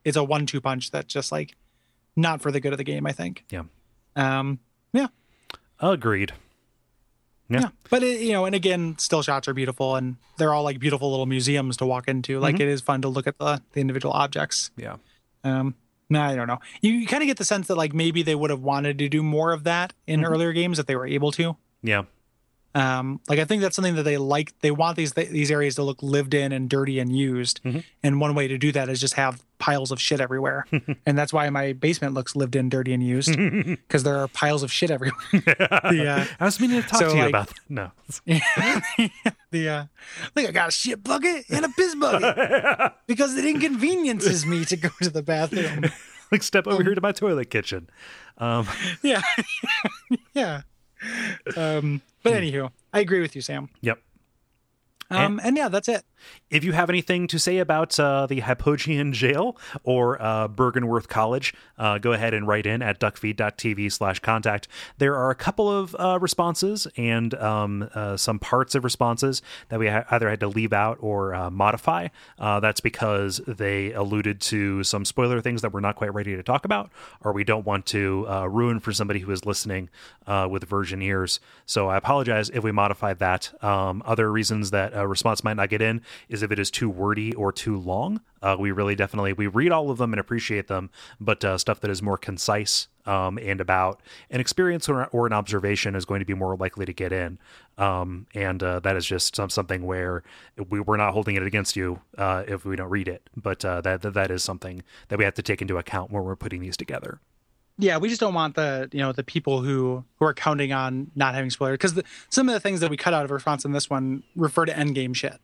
it's 0.03 0.17
a 0.17 0.23
one-two 0.23 0.60
punch 0.62 0.91
that's 0.91 1.13
just 1.13 1.31
like 1.31 1.55
not 2.15 2.41
for 2.41 2.51
the 2.51 2.60
good 2.60 2.73
of 2.73 2.77
the 2.77 2.83
game. 2.83 3.05
I 3.05 3.12
think. 3.12 3.45
yeah 3.49 3.63
Um, 4.15 4.60
yeah, 4.93 5.07
agreed 5.79 6.33
Yeah. 7.49 7.60
yeah. 7.62 7.69
But 7.89 8.03
it, 8.03 8.21
you 8.21 8.33
know, 8.33 8.45
and 8.45 8.53
again, 8.55 8.95
still 8.97 9.21
shots 9.21 9.47
are 9.47 9.53
beautiful, 9.53 9.95
and 9.95 10.17
they're 10.38 10.53
all 10.53 10.63
like 10.63 10.79
beautiful 10.79 11.10
little 11.10 11.25
museums 11.25 11.77
to 11.77 11.86
walk 11.86 12.07
into. 12.07 12.39
Like 12.39 12.60
it 12.60 12.67
is 12.67 12.81
fun 12.81 13.01
to 13.03 13.07
look 13.07 13.27
at 13.27 13.38
the 13.38 13.62
the 13.73 13.81
individual 13.81 14.13
objects. 14.13 14.71
yeah 14.75 14.97
Um, 15.43 15.75
no, 16.10 16.21
I 16.21 16.36
don't 16.36 16.47
know. 16.47 16.60
You, 16.81 16.93
you 16.93 17.07
kind 17.07 17.21
of 17.23 17.27
get 17.27 17.38
the 17.38 17.45
sense 17.45 17.67
that 17.67 17.75
like 17.75 17.93
maybe 17.93 18.23
they 18.23 18.36
would 18.36 18.49
have 18.49 18.62
wanted 18.62 18.97
to 18.99 19.10
do 19.10 19.21
more 19.23 19.51
of 19.53 19.63
that 19.65 19.93
in 20.05 20.23
earlier 20.25 20.53
games 20.53 20.79
if 20.79 20.86
they 20.86 20.95
were 20.95 21.07
able 21.07 21.31
to. 21.33 21.55
yeah 21.83 22.03
Um, 22.77 23.19
like 23.27 23.39
I 23.39 23.45
think 23.45 23.61
that's 23.63 23.75
something 23.75 23.95
that 23.95 24.03
they 24.03 24.17
like. 24.17 24.53
They 24.59 24.69
want 24.71 24.97
these 24.97 25.13
these 25.13 25.49
areas 25.49 25.75
to 25.75 25.83
look 25.83 26.03
lived 26.03 26.33
in 26.35 26.51
and 26.51 26.69
dirty 26.69 26.99
and 26.99 27.15
used. 27.15 27.59
And 28.03 28.21
one 28.21 28.35
way 28.35 28.47
to 28.47 28.57
do 28.57 28.71
that 28.73 28.87
is 28.89 29.01
just 29.01 29.15
have 29.15 29.41
piles 29.57 29.91
of 29.91 29.99
shit 29.99 30.21
everywhere. 30.21 30.65
and 31.07 31.17
that's 31.17 31.33
why 31.33 31.49
my 31.49 31.73
basement 31.73 32.13
looks 32.13 32.35
lived 32.35 32.55
in, 32.55 32.69
dirty, 32.69 32.93
and 32.93 33.01
used 33.01 33.35
because 33.65 34.03
there 34.03 34.17
are 34.17 34.27
piles 34.27 34.61
of 34.61 34.71
shit 34.71 34.91
everywhere. 34.91 35.17
the, 35.31 36.05
uh, 36.07 36.25
i 36.39 36.45
was 36.45 36.59
meaning 36.59 36.81
to 36.83 36.87
talk 36.87 36.99
So, 36.99 37.09
to 37.09 37.15
you 37.15 37.21
like- 37.21 37.29
about 37.29 37.47
that 37.47 37.59
no 37.69 37.91
the 39.51 39.69
uh, 39.69 39.85
look, 40.35 40.47
I 40.47 40.51
got 40.51 40.69
a 40.69 40.71
shit 40.71 41.03
bucket 41.03 41.45
and 41.49 41.65
a 41.65 41.69
piss 41.69 41.95
bucket 41.95 42.93
because 43.07 43.35
it 43.37 43.45
inconveniences 43.45 44.45
me 44.45 44.65
to 44.65 44.77
go 44.77 44.89
to 45.01 45.09
the 45.09 45.23
bathroom. 45.23 45.85
like 46.31 46.43
step 46.43 46.67
over 46.67 46.83
here 46.83 46.93
to 46.95 47.01
my 47.01 47.11
toilet 47.11 47.49
kitchen 47.49 47.89
um 48.37 48.67
Yeah, 49.01 49.21
yeah. 50.33 50.61
Um, 51.55 52.01
but 52.31 52.41
anywho, 52.43 52.71
I 52.93 52.99
agree 52.99 53.21
with 53.21 53.35
you, 53.35 53.41
Sam. 53.41 53.69
yep 53.81 53.99
Um, 55.09 55.39
and 55.43 55.55
yeah, 55.55 55.69
that's 55.69 55.87
it. 55.87 56.03
If 56.49 56.63
you 56.63 56.71
have 56.71 56.89
anything 56.89 57.27
to 57.27 57.39
say 57.39 57.58
about 57.58 57.99
uh, 57.99 58.25
the 58.25 58.41
Hypogean 58.41 59.12
Gaol 59.12 59.58
or 59.84 60.21
uh, 60.21 60.47
Byrgenwerth 60.47 61.08
College, 61.10 61.53
uh, 61.77 61.97
go 61.97 62.13
ahead 62.13 62.34
and 62.34 62.47
write 62.47 62.65
in 62.65 62.82
at 62.82 62.99
duckfeed.tv 62.99 63.91
slash 63.91 64.19
contact. 64.19 64.67
There 64.97 65.15
are 65.15 65.30
a 65.30 65.36
couple 65.36 65.69
of 65.69 65.93
uh, 65.99 66.19
responses 66.21 66.88
and 66.95 67.34
um, 67.36 67.89
uh, 67.93 68.15
some 68.15 68.39
parts 68.39 68.75
of 68.75 68.86
responses 68.86 69.41
that 69.67 69.80
we 69.80 69.89
ha- 69.89 70.06
either 70.10 70.30
had 70.30 70.39
to 70.39 70.47
leave 70.47 70.71
out 70.71 70.97
or 71.01 71.36
uh, 71.36 71.49
modify. 71.49 72.08
that's 72.39 72.80
because 72.80 73.41
they 73.45 73.91
alluded 73.91 74.39
to 74.39 74.84
some 74.84 75.03
spoiler 75.03 75.41
things 75.41 75.62
that 75.62 75.73
we're 75.73 75.82
not 75.82 75.97
quite 75.97 76.13
ready 76.13 76.36
to 76.36 76.43
talk 76.43 76.63
about, 76.63 76.89
or 77.21 77.34
we 77.34 77.43
don't 77.43 77.65
want 77.65 77.86
to 77.88 78.25
ruin 78.49 78.80
for 78.80 78.93
somebody 78.93 79.19
who 79.19 79.32
is 79.32 79.45
listening 79.45 79.89
with 80.49 80.63
virgin 80.63 81.01
ears. 81.01 81.39
So 81.65 81.89
I 81.89 81.97
apologize 81.97 82.49
if 82.49 82.63
we 82.63 82.71
modified 82.71 83.19
that. 83.19 83.51
Um, 83.63 84.01
other 84.06 84.32
reasons 84.32 84.71
that 84.71 84.91
a 84.93 85.06
response 85.06 85.43
might 85.43 85.58
not 85.58 85.69
get 85.69 85.82
in 85.82 86.01
is 86.29 86.43
if 86.43 86.51
it 86.51 86.59
is 86.59 86.71
too 86.71 86.89
wordy 86.89 87.33
or 87.33 87.51
too 87.51 87.77
long. 87.77 88.21
Uh, 88.41 88.55
we 88.59 88.71
really 88.71 88.95
definitely 88.95 89.33
we 89.33 89.47
read 89.47 89.71
all 89.71 89.89
of 89.89 89.97
them 89.97 90.13
and 90.13 90.19
appreciate 90.19 90.67
them, 90.67 90.89
but 91.19 91.43
uh, 91.43 91.57
stuff 91.57 91.79
that 91.81 91.89
is 91.89 92.01
more 92.01 92.17
concise 92.17 92.87
um, 93.07 93.39
and 93.39 93.61
about 93.61 94.01
an 94.29 94.39
experience 94.39 94.89
or, 94.89 95.05
or, 95.07 95.25
an 95.25 95.33
observation 95.33 95.95
is 95.95 96.05
going 96.05 96.19
to 96.19 96.25
be 96.25 96.33
more 96.33 96.55
likely 96.57 96.85
to 96.85 96.93
get 96.93 97.13
in. 97.13 97.39
Um, 97.77 98.27
and 98.35 98.61
uh, 98.61 98.81
that 98.81 98.97
is 98.97 99.05
just 99.05 99.35
some, 99.35 99.49
something 99.49 99.85
where 99.85 100.23
we, 100.69 100.81
we're 100.81 100.97
not 100.97 101.13
holding 101.13 101.35
it 101.35 101.43
against 101.43 101.75
you 101.75 102.01
uh, 102.17 102.43
if 102.47 102.65
we 102.65 102.75
don't 102.75 102.89
read 102.89 103.07
it, 103.07 103.29
but 103.35 103.63
uh, 103.63 103.81
that, 103.81 104.01
that 104.01 104.29
is 104.29 104.43
something 104.43 104.83
that 105.07 105.17
we 105.17 105.23
have 105.23 105.35
to 105.35 105.41
take 105.41 105.61
into 105.61 105.77
account 105.77 106.11
when 106.11 106.23
we're 106.23 106.35
putting 106.35 106.59
these 106.59 106.75
together 106.75 107.21
yeah 107.77 107.97
we 107.97 108.09
just 108.09 108.19
don't 108.19 108.33
want 108.33 108.55
the 108.55 108.89
you 108.91 108.99
know 108.99 109.11
the 109.11 109.23
people 109.23 109.61
who 109.61 110.03
who 110.17 110.25
are 110.25 110.33
counting 110.33 110.73
on 110.73 111.11
not 111.15 111.35
having 111.35 111.49
spoilers 111.49 111.75
because 111.75 112.01
some 112.29 112.49
of 112.49 112.53
the 112.53 112.59
things 112.59 112.79
that 112.79 112.89
we 112.89 112.97
cut 112.97 113.13
out 113.13 113.23
of 113.23 113.31
response 113.31 113.65
in 113.65 113.71
this 113.71 113.89
one 113.89 114.23
refer 114.35 114.65
to 114.65 114.75
end 114.77 114.95
game 114.95 115.13
shit 115.13 115.39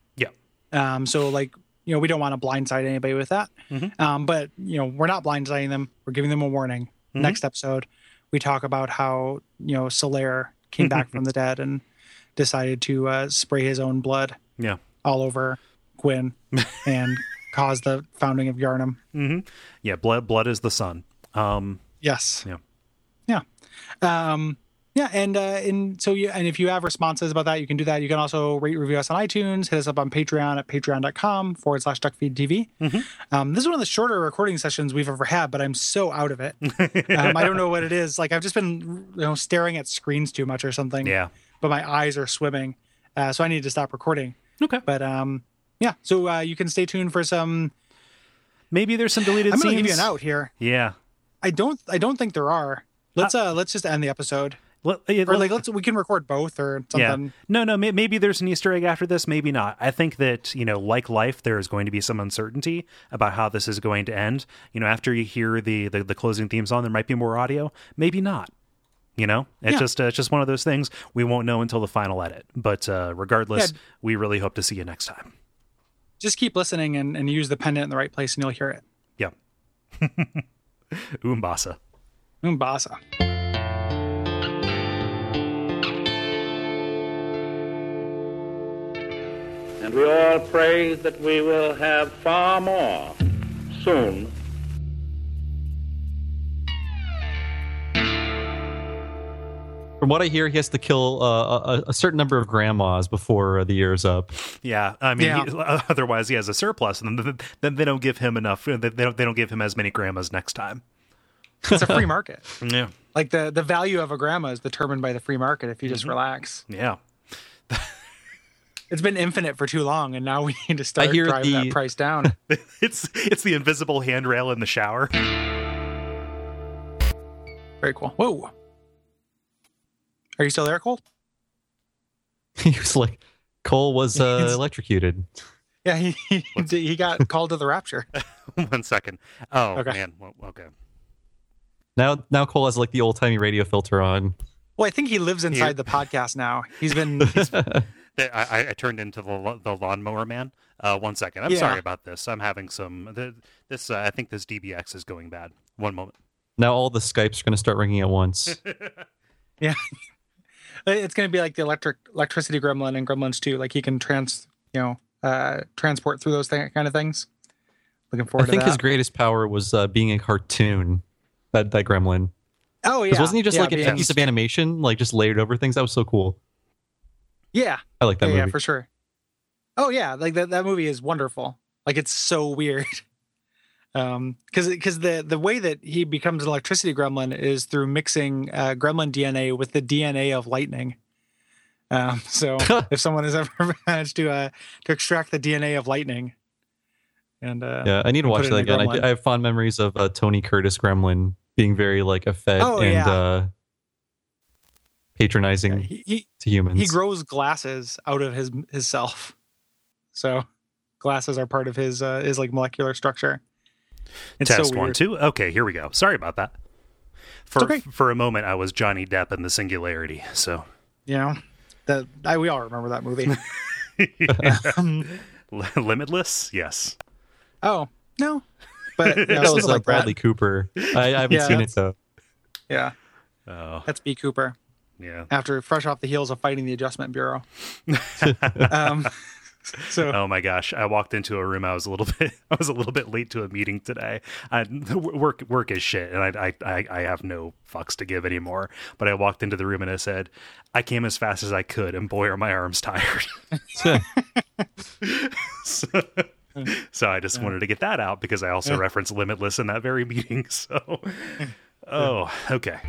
um 0.74 1.06
so 1.06 1.30
like 1.30 1.54
you 1.86 1.94
know 1.94 2.00
we 2.00 2.08
don't 2.08 2.20
want 2.20 2.40
to 2.40 2.48
blindside 2.48 2.86
anybody 2.86 3.14
with 3.14 3.30
that 3.30 3.50
mm-hmm. 3.70 4.02
um 4.02 4.26
but 4.26 4.50
you 4.58 4.78
know 4.78 4.86
we're 4.86 5.08
not 5.08 5.24
blindsiding 5.24 5.70
them 5.70 5.90
we're 6.06 6.14
giving 6.14 6.30
them 6.30 6.42
a 6.42 6.48
warning 6.48 6.86
mm-hmm. 6.86 7.22
next 7.22 7.44
episode 7.44 7.86
we 8.32 8.40
talk 8.40 8.64
about 8.64 8.90
how 8.90 9.40
you 9.60 9.76
know 9.76 9.86
Solaire 9.86 10.50
came 10.72 10.90
back 10.90 11.10
from 11.12 11.24
the 11.24 11.34
dead 11.34 11.60
and 11.60 11.82
decided 12.36 12.82
to 12.82 13.08
uh, 13.08 13.30
spray 13.30 13.64
his 13.64 13.80
own 13.80 14.02
blood 14.02 14.36
yeah 14.58 14.78
all 15.06 15.22
over 15.22 15.60
Gwyn 15.98 16.34
and 16.88 17.18
cause 17.54 17.82
the 17.82 18.04
founding 18.14 18.48
of 18.48 18.56
Yharnam. 18.58 18.98
Mm-hmm. 19.16 19.40
Yeah, 19.84 19.96
blood 19.96 20.28
blood 20.28 20.48
is 20.48 20.62
the 20.62 20.72
sun. 20.72 21.04
Um, 21.34 21.80
Yes. 22.04 22.46
Yeah. 22.46 22.58
Yeah. 23.28 23.42
Um, 24.02 24.58
yeah, 24.96 25.10
and 25.12 25.36
uh, 25.36 25.40
and 25.40 26.00
so 26.00 26.14
you 26.14 26.30
and 26.30 26.46
if 26.48 26.60
you 26.60 26.70
have 26.70 26.84
responses 26.84 27.32
about 27.32 27.46
that, 27.46 27.60
you 27.60 27.66
can 27.66 27.78
do 27.78 27.84
that. 27.86 28.04
You 28.04 28.08
can 28.08 28.20
also 28.20 28.58
rate 28.58 28.76
review 28.76 28.98
us 28.98 29.10
on 29.10 29.20
iTunes. 29.20 29.70
Hit 29.70 29.80
us 29.80 29.88
up 29.88 29.98
on 29.98 30.12
Patreon 30.12 30.60
at 30.60 30.68
patreon.com 30.68 31.56
forward 31.56 31.82
slash 31.82 32.00
duckfeedtv. 32.00 32.70
Mm-hmm. 32.80 33.00
Um, 33.34 33.54
this 33.54 33.64
is 33.64 33.68
one 33.68 33.74
of 33.74 33.80
the 33.80 33.88
shorter 33.88 34.20
recording 34.20 34.60
sessions 34.60 34.94
we've 34.94 35.10
ever 35.10 35.26
had, 35.26 35.50
but 35.50 35.62
I'm 35.62 35.74
so 35.74 36.12
out 36.12 36.32
of 36.32 36.40
it. 36.40 36.56
um, 37.18 37.36
I 37.36 37.44
don't 37.44 37.58
know 37.58 37.70
what 37.70 37.84
it 37.84 37.92
is. 37.92 38.20
Like 38.20 38.32
I've 38.32 38.44
just 38.44 38.54
been 38.54 39.08
you 39.16 39.22
know 39.22 39.34
staring 39.34 39.78
at 39.78 39.88
screens 39.88 40.32
too 40.32 40.46
much 40.46 40.64
or 40.64 40.72
something. 40.72 41.08
Yeah. 41.08 41.30
But 41.60 41.70
my 41.70 41.90
eyes 41.90 42.16
are 42.16 42.28
swimming, 42.28 42.76
uh, 43.18 43.34
so 43.34 43.44
I 43.44 43.48
need 43.48 43.64
to 43.64 43.72
stop 43.72 43.94
recording. 43.94 44.36
Okay. 44.62 44.80
But 44.86 45.02
um, 45.02 45.44
yeah. 45.80 45.94
So 46.04 46.30
uh, 46.30 46.40
you 46.42 46.56
can 46.56 46.68
stay 46.68 46.86
tuned 46.86 47.12
for 47.12 47.24
some. 47.24 47.72
Maybe 48.70 48.96
there's 48.96 49.14
some 49.14 49.24
deleted. 49.24 49.54
I'm 49.54 49.60
going 49.60 49.76
to 49.76 49.82
give 49.82 49.88
you 49.88 49.94
an 49.94 50.00
out 50.00 50.22
here. 50.22 50.52
Yeah. 50.60 50.94
I 51.42 51.50
don't. 51.50 51.80
I 51.90 51.98
don't 51.98 52.18
think 52.18 52.34
there 52.34 52.52
are. 52.52 52.86
Let's 53.16 53.34
uh, 53.34 53.50
uh 53.50 53.54
let's 53.54 53.72
just 53.72 53.88
end 53.88 54.04
the 54.04 54.10
episode. 54.10 54.58
Let, 54.84 55.00
or 55.10 55.38
like 55.38 55.50
let's 55.50 55.70
we 55.70 55.82
can 55.82 55.96
record 55.96 56.28
both 56.28 56.60
or 56.60 56.84
something. 56.90 57.26
Yeah. 57.26 57.32
No, 57.48 57.64
no. 57.64 57.78
Maybe 57.78 58.18
there's 58.18 58.42
an 58.42 58.50
Easter 58.50 58.74
egg 58.74 58.84
after 58.84 59.08
this. 59.08 59.28
Maybe 59.28 59.50
not. 59.52 59.78
I 59.80 59.92
think 59.92 60.18
that 60.18 60.54
you 60.54 60.66
know, 60.66 60.78
like 60.78 61.10
life, 61.10 61.42
there 61.42 61.58
is 61.58 61.68
going 61.68 61.86
to 61.86 61.92
be 61.92 62.02
some 62.02 62.20
uncertainty 62.20 62.86
about 63.10 63.34
how 63.34 63.48
this 63.48 63.70
is 63.70 63.80
going 63.80 64.04
to 64.06 64.18
end. 64.18 64.46
You 64.74 64.82
know, 64.82 64.86
after 64.86 65.14
you 65.14 65.24
hear 65.24 65.62
the 65.62 65.88
the, 65.88 66.04
the 66.04 66.16
closing 66.16 66.50
theme 66.50 66.66
song, 66.66 66.84
there 66.84 66.92
might 66.92 67.08
be 67.08 67.16
more 67.16 67.38
audio. 67.38 67.72
Maybe 67.96 68.20
not. 68.20 68.50
You 69.16 69.28
know, 69.28 69.48
it's 69.62 69.74
yeah. 69.74 69.80
just 69.80 70.02
uh, 70.02 70.06
it's 70.06 70.18
just 70.18 70.32
one 70.32 70.42
of 70.42 70.48
those 70.48 70.64
things 70.64 70.90
we 71.14 71.24
won't 71.24 71.46
know 71.46 71.62
until 71.62 71.80
the 71.80 71.88
final 71.88 72.22
edit. 72.22 72.46
But 72.56 72.90
uh, 72.90 73.14
regardless, 73.16 73.72
yeah. 73.72 73.78
we 74.02 74.16
really 74.16 74.40
hope 74.40 74.56
to 74.56 74.64
see 74.64 74.76
you 74.76 74.84
next 74.84 75.06
time. 75.06 75.34
Just 76.20 76.38
keep 76.38 76.56
listening 76.56 76.98
and, 76.98 77.16
and 77.16 77.30
use 77.30 77.48
the 77.50 77.58
pendant 77.58 77.84
in 77.86 77.90
the 77.90 77.98
right 77.98 78.12
place, 78.12 78.36
and 78.36 78.44
you'll 78.44 78.52
hear 78.52 78.70
it. 78.70 78.84
Yeah. 79.18 79.30
Umbasa. 81.24 81.78
Umbasa. 82.42 82.98
And 89.84 89.94
we 89.94 90.10
all 90.10 90.40
pray 90.40 90.94
that 90.96 91.20
we 91.20 91.42
will 91.42 91.74
have 91.76 92.12
far 92.12 92.62
more 92.62 93.14
soon 93.84 94.32
From 100.04 100.10
what 100.10 100.22
I 100.22 100.28
hear, 100.28 100.50
he 100.50 100.58
has 100.58 100.68
to 100.68 100.78
kill 100.78 101.24
uh, 101.24 101.60
a, 101.60 101.84
a, 101.88 101.94
certain 101.94 102.18
number 102.18 102.38
of 102.38 102.46
grandmas 102.46 103.08
before 103.08 103.64
the 103.64 103.74
year's 103.74 104.04
up. 104.04 104.34
Yeah, 104.62 104.96
I 105.00 105.14
mean, 105.16 105.28
yeah. 105.28 105.46
He, 105.46 105.52
otherwise 105.90 106.28
he 106.28 106.36
has 106.36 106.50
a 106.50 106.54
surplus, 106.54 107.00
and 107.00 107.18
then, 107.18 107.40
then 107.62 107.76
they 107.76 107.86
don't 107.86 108.02
give 108.02 108.18
him 108.18 108.36
enough. 108.36 108.66
They 108.66 108.76
don't. 108.76 109.16
They 109.16 109.24
don't 109.24 109.34
give 109.34 109.50
him 109.50 109.62
as 109.62 109.78
many 109.78 109.92
grandmas 109.92 110.34
next 110.34 110.58
time. 110.58 110.82
It's 111.72 111.84
a 111.84 111.86
free 111.88 112.06
market. 112.06 112.42
yeah, 112.62 112.90
like 113.16 113.30
the 113.30 113.50
the 113.50 113.64
value 113.64 114.02
of 114.02 114.12
a 114.12 114.18
grandma 114.18 114.50
is 114.50 114.60
determined 114.60 115.02
by 115.02 115.14
the 115.14 115.22
free 115.22 115.38
market. 115.38 115.70
If 115.70 115.82
you 115.82 115.88
just 115.88 116.02
mm-hmm. 116.02 116.10
relax. 116.10 116.66
Yeah. 116.68 116.98
it's 118.90 119.02
been 119.02 119.18
infinite 119.18 119.58
for 119.58 119.68
too 119.68 119.84
long, 119.84 120.16
and 120.16 120.24
now 120.24 120.44
we 120.46 120.56
need 120.68 120.78
to 120.78 120.84
start 120.84 121.12
driving 121.12 121.52
the... 121.52 121.64
that 121.64 121.72
price 121.72 121.96
down. 121.96 122.34
it's 122.82 123.10
it's 123.16 123.44
the 123.44 123.54
invisible 123.54 124.02
handrail 124.02 124.52
in 124.52 124.60
the 124.60 124.66
shower. 124.66 125.10
Very 127.82 127.94
cool. 127.94 128.10
Whoa. 128.16 128.50
Are 130.40 130.46
you 130.46 130.50
still 130.50 130.66
there, 130.66 130.80
Kole? 130.80 131.00
he 132.56 132.72
was 132.72 132.96
like, 132.96 133.24
Kole 133.64 133.94
was 133.94 134.20
uh, 134.20 134.50
electrocuted. 134.54 135.26
Yeah, 135.86 135.98
he 135.98 136.16
he, 136.30 136.44
he 136.70 136.96
got 136.96 137.28
called 137.28 137.50
to 137.50 137.58
the 137.58 137.66
rapture. 137.66 138.08
One 138.70 138.84
second. 138.84 139.20
Oh 139.52 139.78
okay. 139.78 139.92
man. 139.92 140.14
Well, 140.20 140.34
okay. 140.46 140.66
Now, 141.96 142.24
now 142.32 142.46
Kole 142.46 142.66
has 142.66 142.78
like 142.78 142.92
the 142.92 143.02
old 143.02 143.18
timey 143.18 143.38
radio 143.38 143.64
filter 143.64 144.02
on. 144.02 144.34
Well, 144.78 144.88
I 144.88 144.90
think 144.90 145.10
he 145.10 145.20
lives 145.20 145.44
inside 145.44 145.68
he, 145.68 145.74
the 145.74 145.84
podcast 145.84 146.36
now. 146.36 146.64
He's 146.80 146.94
been. 146.94 147.22
He's, 147.28 147.52
I, 148.18 148.68
I, 148.70 148.74
turned 148.74 149.00
into 149.00 149.22
the 149.22 149.60
the 149.64 149.76
lawnmower 149.76 150.26
man. 150.26 150.52
Uh, 150.80 151.00
one 151.00 151.16
second. 151.16 151.44
I'm 151.44 151.52
yeah. 151.52 151.60
sorry 151.60 151.80
about 151.80 152.04
this. 152.04 152.28
I'm 152.28 152.40
having 152.40 152.70
some. 152.70 153.36
This 153.70 153.90
uh, 153.90 154.00
I 154.00 154.12
think 154.12 154.30
this 154.30 154.46
DBX 154.46 154.96
is 154.96 155.04
going 155.04 155.30
bad. 155.30 155.52
One 155.78 155.96
moment. 155.96 156.16
Now 156.58 156.74
all 156.74 156.90
the 156.90 157.00
Skypes 157.00 157.42
are 157.42 157.44
going 157.44 157.54
to 157.54 157.58
start 157.58 157.78
ringing 157.78 158.02
at 158.02 158.10
once. 158.10 158.62
yeah. 159.60 159.74
It's 160.86 161.14
going 161.14 161.30
to 161.30 161.32
be 161.32 161.40
like 161.40 161.56
the 161.56 161.62
electric 161.62 161.96
electricity 162.14 162.60
gremlin 162.60 162.98
and 162.98 163.08
gremlins 163.08 163.40
too. 163.40 163.58
Like 163.58 163.72
he 163.72 163.82
can 163.82 164.00
trans, 164.00 164.48
you 164.74 164.82
know, 164.82 165.00
uh, 165.22 165.62
transport 165.78 166.20
through 166.20 166.34
those 166.34 166.50
th- 166.50 166.74
kind 166.74 166.88
of 166.88 166.94
things. 166.94 167.28
Looking 168.12 168.26
forward. 168.26 168.48
I 168.48 168.50
think 168.50 168.64
that. 168.64 168.68
his 168.68 168.78
greatest 168.78 169.14
power 169.14 169.48
was 169.48 169.74
uh, 169.74 169.88
being 169.88 170.12
a 170.12 170.20
cartoon. 170.20 171.02
That 171.54 171.72
that 171.72 171.86
gremlin. 171.86 172.32
Oh 172.84 173.04
yeah. 173.04 173.18
Wasn't 173.20 173.38
he 173.38 173.44
just 173.44 173.56
yeah, 173.56 173.64
like 173.64 173.72
a 173.72 173.96
piece 173.96 174.10
of 174.10 174.18
animation, 174.18 174.82
like 174.82 174.98
just 174.98 175.14
layered 175.14 175.40
over 175.40 175.56
things? 175.56 175.76
That 175.76 175.82
was 175.82 175.94
so 175.94 176.04
cool. 176.04 176.38
Yeah. 177.54 177.80
I 178.02 178.06
like 178.06 178.20
that 178.20 178.28
yeah, 178.28 178.32
movie. 178.32 178.48
Yeah, 178.48 178.52
for 178.52 178.60
sure. 178.60 178.90
Oh 179.78 179.90
yeah, 179.90 180.16
like 180.16 180.34
that 180.36 180.50
that 180.50 180.66
movie 180.66 180.88
is 180.88 181.02
wonderful. 181.02 181.58
Like 181.86 181.98
it's 181.98 182.12
so 182.12 182.50
weird. 182.50 182.86
um 183.96 184.38
because 184.46 184.68
because 184.68 185.00
the 185.00 185.24
the 185.26 185.38
way 185.38 185.60
that 185.60 185.80
he 185.84 186.04
becomes 186.04 186.44
an 186.44 186.50
electricity 186.50 186.94
gremlin 186.94 187.36
is 187.36 187.66
through 187.66 187.86
mixing 187.86 188.50
uh, 188.52 188.74
gremlin 188.76 189.12
dna 189.12 189.56
with 189.56 189.72
the 189.72 189.82
dna 189.82 190.36
of 190.36 190.48
lightning 190.48 190.96
um 191.92 192.20
so 192.28 192.58
if 192.92 193.00
someone 193.00 193.24
has 193.24 193.36
ever 193.36 193.76
managed 193.86 194.16
to 194.16 194.30
uh 194.30 194.50
to 194.86 194.92
extract 194.92 195.32
the 195.32 195.40
dna 195.40 195.78
of 195.78 195.88
lightning 195.88 196.34
and 197.42 197.64
uh 197.64 197.84
yeah 197.86 198.02
i 198.06 198.12
need 198.12 198.24
to 198.24 198.30
watch 198.30 198.48
that 198.48 198.56
again 198.56 198.82
I, 198.82 199.06
I, 199.06 199.08
have 199.10 199.20
fond 199.20 199.44
memories 199.44 199.78
of 199.78 199.96
uh, 199.96 200.10
tony 200.10 200.42
curtis 200.42 200.78
gremlin 200.78 201.36
being 201.56 201.76
very 201.76 202.02
like 202.02 202.26
a 202.26 202.34
fed 202.34 202.62
oh, 202.62 202.80
and 202.80 202.94
yeah. 202.94 203.48
Patronizing 205.16 205.74
yeah, 205.74 205.80
he, 205.80 206.04
he, 206.06 206.28
to 206.40 206.50
humans 206.50 206.80
he 206.80 206.88
grows 206.88 207.24
glasses 207.24 208.00
out 208.08 208.22
of 208.22 208.34
his 208.34 208.52
his 208.72 208.88
self 208.88 209.36
so 210.12 210.44
glasses 211.00 211.38
are 211.38 211.46
part 211.46 211.68
of 211.68 211.76
his 211.76 212.02
uh 212.02 212.20
his 212.22 212.40
like 212.40 212.52
molecular 212.52 212.94
structure 212.94 213.42
it's 214.40 214.50
Test 214.50 214.74
so 214.74 214.78
one, 214.78 214.94
two. 214.94 215.18
Okay, 215.18 215.52
here 215.52 215.66
we 215.66 215.74
go. 215.74 215.90
Sorry 215.92 216.16
about 216.16 216.36
that. 216.36 216.54
For 217.46 217.64
okay. 217.64 217.80
for 217.80 218.12
a 218.12 218.16
moment, 218.16 218.46
I 218.46 218.56
was 218.56 218.72
Johnny 218.72 219.06
Depp 219.06 219.32
in 219.32 219.42
the 219.44 219.50
Singularity. 219.50 220.24
So 220.34 220.66
yeah, 221.06 221.36
that 221.86 222.08
I, 222.26 222.38
we 222.38 222.50
all 222.50 222.62
remember 222.62 222.90
that 222.90 223.04
movie. 223.04 223.30
um, 224.78 225.20
Limitless, 225.76 226.52
yes. 226.54 226.98
Oh 227.62 227.90
no, 228.20 228.42
but 228.98 229.16
that 229.28 229.52
was 229.54 229.66
like 229.66 229.84
Bradley 229.84 230.14
that. 230.14 230.22
Cooper. 230.22 230.70
I, 230.78 231.16
I 231.16 231.22
haven't 231.22 231.38
yeah, 231.38 231.48
seen 231.48 231.62
it 231.62 231.72
though. 231.76 231.96
Yeah. 232.70 232.92
Oh. 233.48 233.84
That's 233.86 234.00
B 234.00 234.16
Cooper. 234.16 234.56
Yeah. 235.00 235.26
After 235.32 235.62
fresh 235.62 235.86
off 235.86 236.00
the 236.00 236.08
heels 236.08 236.30
of 236.32 236.40
fighting 236.40 236.66
the 236.66 236.74
Adjustment 236.74 237.12
Bureau. 237.12 237.42
um, 238.72 239.06
So 239.90 240.12
Oh 240.14 240.28
my 240.28 240.42
gosh! 240.42 240.74
I 240.74 240.86
walked 240.86 241.14
into 241.14 241.38
a 241.38 241.46
room. 241.46 241.64
I 241.64 241.74
was 241.74 241.86
a 241.86 241.90
little 241.90 242.08
bit. 242.20 242.34
I 242.52 242.56
was 242.58 242.68
a 242.68 242.74
little 242.74 242.92
bit 242.92 243.10
late 243.10 243.30
to 243.32 243.44
a 243.44 243.50
meeting 243.50 243.80
today. 243.80 244.22
I, 244.52 244.66
work 244.94 245.42
work 245.48 245.72
is 245.72 245.82
shit, 245.82 246.12
and 246.12 246.22
I, 246.22 246.48
I 246.48 246.54
I 246.66 246.86
I 246.90 247.02
have 247.02 247.24
no 247.24 247.54
fucks 247.72 247.96
to 247.98 248.06
give 248.06 248.26
anymore. 248.26 248.70
But 248.98 249.08
I 249.08 249.14
walked 249.14 249.42
into 249.42 249.56
the 249.56 249.66
room 249.66 249.82
and 249.82 249.90
I 249.90 249.96
said, 249.96 250.30
"I 250.74 250.82
came 250.82 251.06
as 251.06 251.16
fast 251.18 251.44
as 251.44 251.54
I 251.54 251.64
could, 251.64 251.96
and 251.96 252.10
boy, 252.10 252.28
are 252.28 252.38
my 252.38 252.52
arms 252.52 252.82
tired." 252.82 253.26
so, 255.64 256.02
so 256.92 257.10
I 257.10 257.20
just 257.22 257.42
wanted 257.42 257.60
to 257.60 257.68
get 257.68 257.80
that 257.80 258.00
out 258.02 258.20
because 258.20 258.44
I 258.44 258.50
also 258.50 258.78
referenced 258.78 259.14
Limitless 259.14 259.60
in 259.60 259.68
that 259.68 259.82
very 259.82 260.04
meeting. 260.06 260.46
So, 260.50 261.00
oh, 261.88 262.32
okay. 262.52 262.80